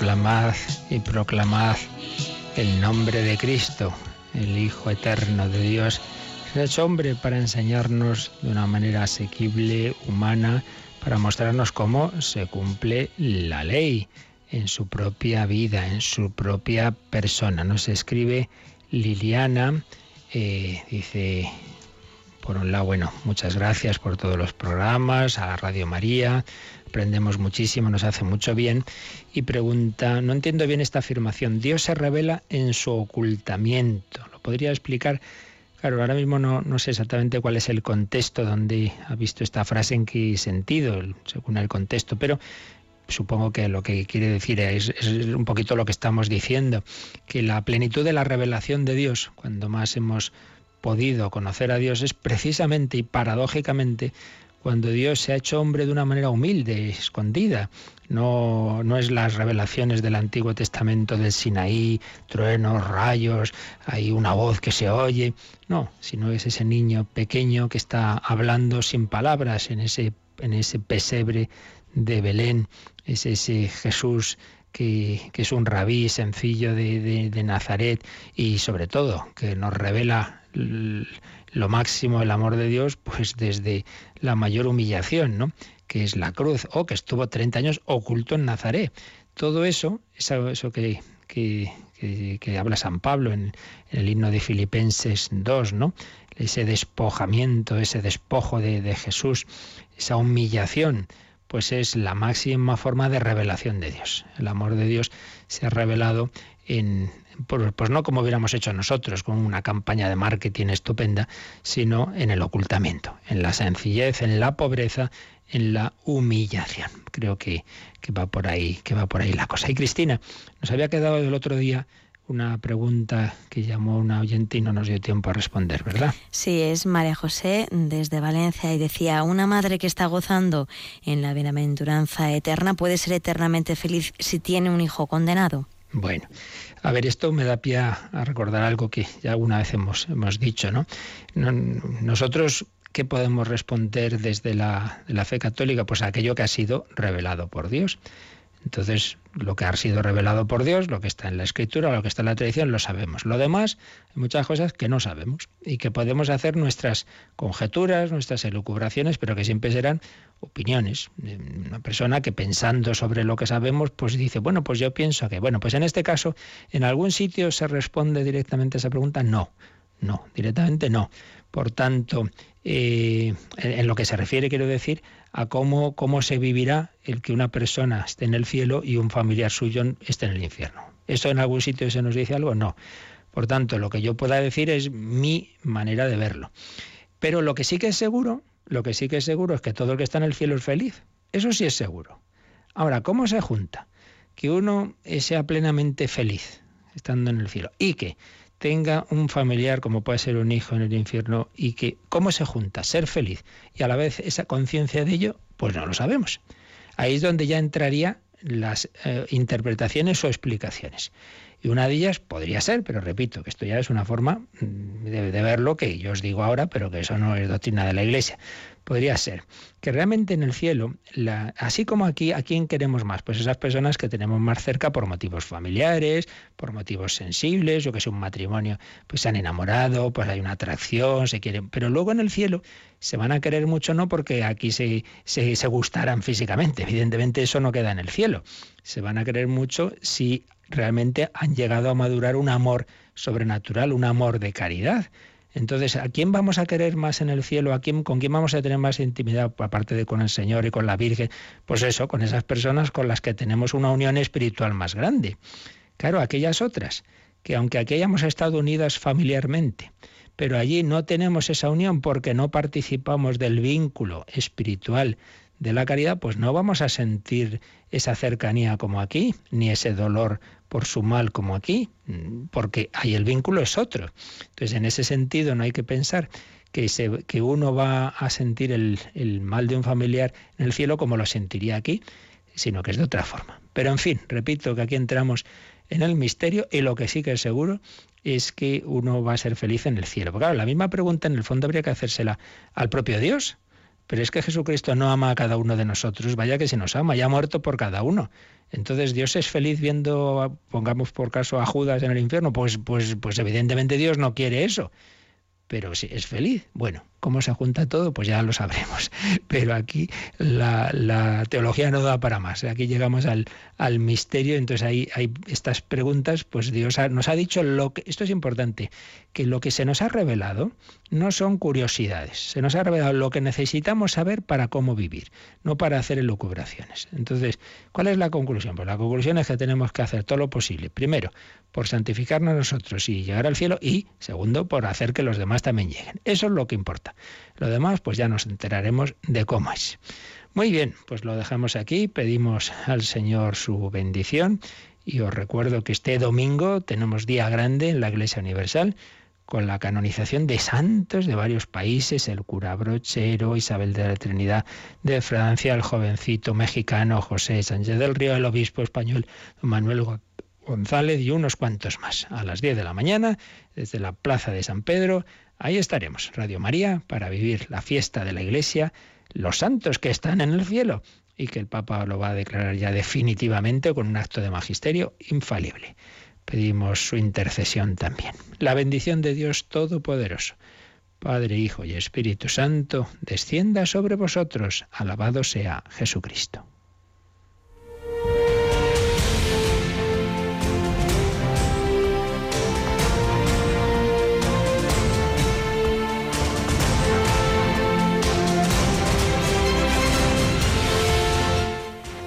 [0.00, 0.54] Aclamad
[0.88, 1.76] y proclamad
[2.56, 3.92] el nombre de Cristo,
[4.32, 6.00] el Hijo eterno de Dios.
[6.54, 10.64] Se hecho hombre para enseñarnos de una manera asequible, humana,
[11.04, 14.08] para mostrarnos cómo se cumple la ley
[14.50, 17.62] en su propia vida, en su propia persona.
[17.62, 18.48] Nos escribe
[18.90, 19.84] Liliana,
[20.32, 21.52] eh, dice,
[22.40, 26.46] por un lado, bueno, muchas gracias por todos los programas, a Radio María,
[26.90, 28.84] aprendemos muchísimo, nos hace mucho bien.
[29.32, 34.26] Y pregunta, no entiendo bien esta afirmación, Dios se revela en su ocultamiento.
[34.32, 35.20] ¿Lo podría explicar?
[35.80, 39.64] Claro, ahora mismo no, no sé exactamente cuál es el contexto donde ha visto esta
[39.64, 42.38] frase, en qué sentido, según el contexto, pero
[43.08, 46.84] supongo que lo que quiere decir es, es, un poquito lo que estamos diciendo,
[47.26, 50.32] que la plenitud de la revelación de Dios, cuando más hemos
[50.80, 54.12] podido conocer a Dios, es precisamente y paradójicamente
[54.62, 57.70] cuando Dios se ha hecho hombre de una manera humilde, escondida.
[58.08, 63.52] No, no es las revelaciones del Antiguo Testamento del Sinaí, truenos, rayos,
[63.86, 65.32] hay una voz que se oye.
[65.68, 70.78] No, sino es ese niño pequeño que está hablando sin palabras en ese, en ese
[70.78, 71.48] pesebre
[71.94, 72.68] de Belén.
[73.06, 74.38] Es ese Jesús
[74.72, 78.04] que, que, es un rabí sencillo de, de, de, Nazaret
[78.36, 80.42] y sobre todo que nos revela
[81.52, 83.84] lo máximo el amor de Dios, pues desde
[84.20, 85.52] la mayor humillación, ¿no?
[85.90, 88.92] que es la cruz, o que estuvo 30 años oculto en Nazaret.
[89.34, 93.52] Todo eso, eso, que, que, que, que, habla San Pablo en,
[93.90, 95.92] en, el himno de Filipenses 2, ¿no?
[96.36, 99.48] Ese despojamiento, ese despojo de, de Jesús,
[99.96, 101.08] esa humillación,
[101.48, 104.24] pues es la máxima forma de revelación de Dios.
[104.38, 105.10] El amor de Dios
[105.48, 106.30] se ha revelado
[106.70, 107.10] en,
[107.46, 111.28] pues no como hubiéramos hecho nosotros, con una campaña de marketing estupenda,
[111.62, 115.10] sino en el ocultamiento, en la sencillez, en la pobreza,
[115.48, 116.90] en la humillación.
[117.10, 117.64] Creo que,
[118.00, 119.68] que va por ahí, que va por ahí la cosa.
[119.70, 120.20] Y Cristina,
[120.60, 121.88] nos había quedado el otro día
[122.28, 126.14] una pregunta que llamó una oyente y no nos dio tiempo a responder, ¿verdad?
[126.30, 130.68] Sí, es María José desde Valencia y decía, una madre que está gozando
[131.02, 135.66] en la bienaventuranza eterna puede ser eternamente feliz si tiene un hijo condenado.
[135.92, 136.28] Bueno,
[136.82, 140.38] a ver, esto me da pie a recordar algo que ya alguna vez hemos, hemos
[140.38, 140.86] dicho, ¿no?
[141.34, 145.84] Nosotros, ¿qué podemos responder desde la, la fe católica?
[145.84, 147.98] Pues aquello que ha sido revelado por Dios.
[148.64, 152.02] Entonces, lo que ha sido revelado por Dios, lo que está en la escritura, lo
[152.02, 153.24] que está en la tradición, lo sabemos.
[153.24, 153.78] Lo demás,
[154.10, 157.06] hay muchas cosas que no sabemos y que podemos hacer nuestras
[157.36, 160.00] conjeturas, nuestras elucubraciones, pero que siempre serán
[160.40, 161.10] opiniones.
[161.66, 165.40] Una persona que pensando sobre lo que sabemos, pues dice, bueno, pues yo pienso que,
[165.40, 166.34] bueno, pues en este caso,
[166.70, 169.22] ¿en algún sitio se responde directamente a esa pregunta?
[169.22, 169.50] No,
[170.00, 171.10] no, directamente no.
[171.50, 172.28] Por tanto,
[172.62, 175.02] eh, en lo que se refiere, quiero decir,
[175.32, 179.10] a cómo, cómo se vivirá el que una persona esté en el cielo y un
[179.10, 180.82] familiar suyo esté en el infierno.
[181.06, 182.54] ¿Eso en algún sitio se nos dice algo?
[182.54, 182.76] No.
[183.30, 186.50] Por tanto, lo que yo pueda decir es mi manera de verlo.
[187.18, 189.72] Pero lo que sí que es seguro, lo que sí que es seguro es que
[189.72, 191.02] todo el que está en el cielo es feliz.
[191.32, 192.20] Eso sí es seguro.
[192.74, 193.86] Ahora, ¿cómo se junta?
[194.34, 196.60] Que uno sea plenamente feliz
[196.94, 198.16] estando en el cielo y que
[198.60, 202.44] tenga un familiar como puede ser un hijo en el infierno y que cómo se
[202.44, 203.42] junta ser feliz
[203.74, 206.40] y a la vez esa conciencia de ello, pues no lo sabemos.
[206.96, 211.10] Ahí es donde ya entraría las eh, interpretaciones o explicaciones.
[211.62, 215.30] Y una de ellas podría ser, pero repito, que esto ya es una forma de,
[215.30, 218.02] de, verlo que yo os digo ahora, pero que eso no es doctrina de la
[218.02, 218.38] Iglesia.
[218.84, 219.44] Podría ser
[219.80, 220.94] que realmente en el cielo,
[221.56, 223.22] así como aquí, ¿a quién queremos más?
[223.22, 227.98] Pues esas personas que tenemos más cerca por motivos familiares, por motivos sensibles, o que
[227.98, 231.68] es un matrimonio, pues se han enamorado, pues hay una atracción, se quieren.
[231.68, 232.62] Pero luego en el cielo
[232.98, 237.60] se van a querer mucho no porque aquí se, se, se gustaran físicamente, evidentemente eso
[237.60, 238.42] no queda en el cielo.
[238.82, 244.04] Se van a querer mucho si realmente han llegado a madurar un amor sobrenatural, un
[244.04, 245.10] amor de caridad.
[245.52, 247.74] Entonces, ¿a quién vamos a querer más en el cielo?
[247.74, 250.70] ¿A quién, ¿Con quién vamos a tener más intimidad, aparte de con el Señor y
[250.70, 251.28] con la Virgen?
[251.66, 255.36] Pues eso, con esas personas con las que tenemos una unión espiritual más grande.
[255.96, 257.02] Claro, aquellas otras,
[257.42, 259.92] que aunque aquí hayamos estado unidas familiarmente,
[260.36, 265.18] pero allí no tenemos esa unión porque no participamos del vínculo espiritual
[265.58, 267.60] de la caridad, pues no vamos a sentir
[267.90, 270.40] esa cercanía como aquí, ni ese dolor
[270.70, 271.90] por su mal como aquí,
[272.52, 274.12] porque ahí el vínculo es otro.
[274.50, 276.30] Entonces, en ese sentido, no hay que pensar
[276.70, 276.88] que,
[277.26, 281.16] que uno va a sentir el, el mal de un familiar en el cielo como
[281.16, 282.02] lo sentiría aquí,
[282.54, 283.60] sino que es de otra forma.
[283.72, 285.44] Pero en fin, repito que aquí entramos
[285.88, 287.80] en el misterio y lo que sí que es seguro
[288.22, 290.30] es que uno va a ser feliz en el cielo.
[290.30, 292.38] Porque claro, la misma pregunta en el fondo habría que hacérsela
[292.74, 293.58] al propio Dios.
[294.10, 296.96] Pero es que Jesucristo no ama a cada uno de nosotros, vaya que se nos
[296.96, 298.28] ama, ya ha muerto por cada uno.
[298.72, 302.52] Entonces, ¿Dios es feliz viendo, pongamos por caso, a Judas en el infierno?
[302.52, 304.90] Pues, pues, pues evidentemente Dios no quiere eso.
[305.68, 306.66] Pero si es feliz.
[306.72, 308.12] Bueno, ¿Cómo se junta todo?
[308.12, 309.10] Pues ya lo sabremos.
[309.48, 312.64] Pero aquí la, teología no da para más.
[312.64, 313.46] Aquí llegamos al,
[313.78, 318.24] al misterio, entonces hay, hay estas preguntas, pues Dios nos ha dicho lo que, esto
[318.24, 318.90] es importante,
[319.32, 320.72] que lo que se nos ha revelado
[321.10, 325.30] no son curiosidades, se nos ha revelado lo que necesitamos saber para cómo vivir,
[325.64, 327.08] no para hacer elucubraciones.
[327.12, 327.58] Entonces,
[327.92, 328.76] ¿cuál es la conclusión?
[328.76, 330.90] Pues la conclusión es que tenemos que hacer todo lo posible.
[330.90, 331.32] Primero,
[331.72, 335.90] por santificarnos nosotros y llegar al cielo y, segundo, por hacer que los demás también
[335.90, 336.20] lleguen.
[336.24, 337.09] Eso es lo que importa.
[337.56, 339.98] Lo demás, pues ya nos enteraremos de cómo es.
[340.54, 344.60] Muy bien, pues lo dejamos aquí, pedimos al Señor su bendición
[345.04, 348.96] y os recuerdo que este domingo tenemos día grande en la Iglesia Universal
[349.50, 354.64] con la canonización de santos de varios países, el cura Brochero, Isabel de la Trinidad
[355.02, 359.26] de Francia, el jovencito mexicano José Sánchez del Río, el obispo español
[359.60, 360.06] Manuel
[360.64, 362.28] González y unos cuantos más.
[362.30, 363.38] A las 10 de la mañana,
[363.74, 365.24] desde la Plaza de San Pedro,
[365.62, 368.94] Ahí estaremos, Radio María, para vivir la fiesta de la Iglesia,
[369.34, 371.02] los santos que están en el cielo
[371.36, 375.12] y que el Papa lo va a declarar ya definitivamente con un acto de magisterio
[375.18, 375.96] infalible.
[376.46, 378.32] Pedimos su intercesión también.
[378.58, 380.54] La bendición de Dios Todopoderoso,
[381.18, 384.86] Padre, Hijo y Espíritu Santo, descienda sobre vosotros.
[384.90, 386.64] Alabado sea Jesucristo.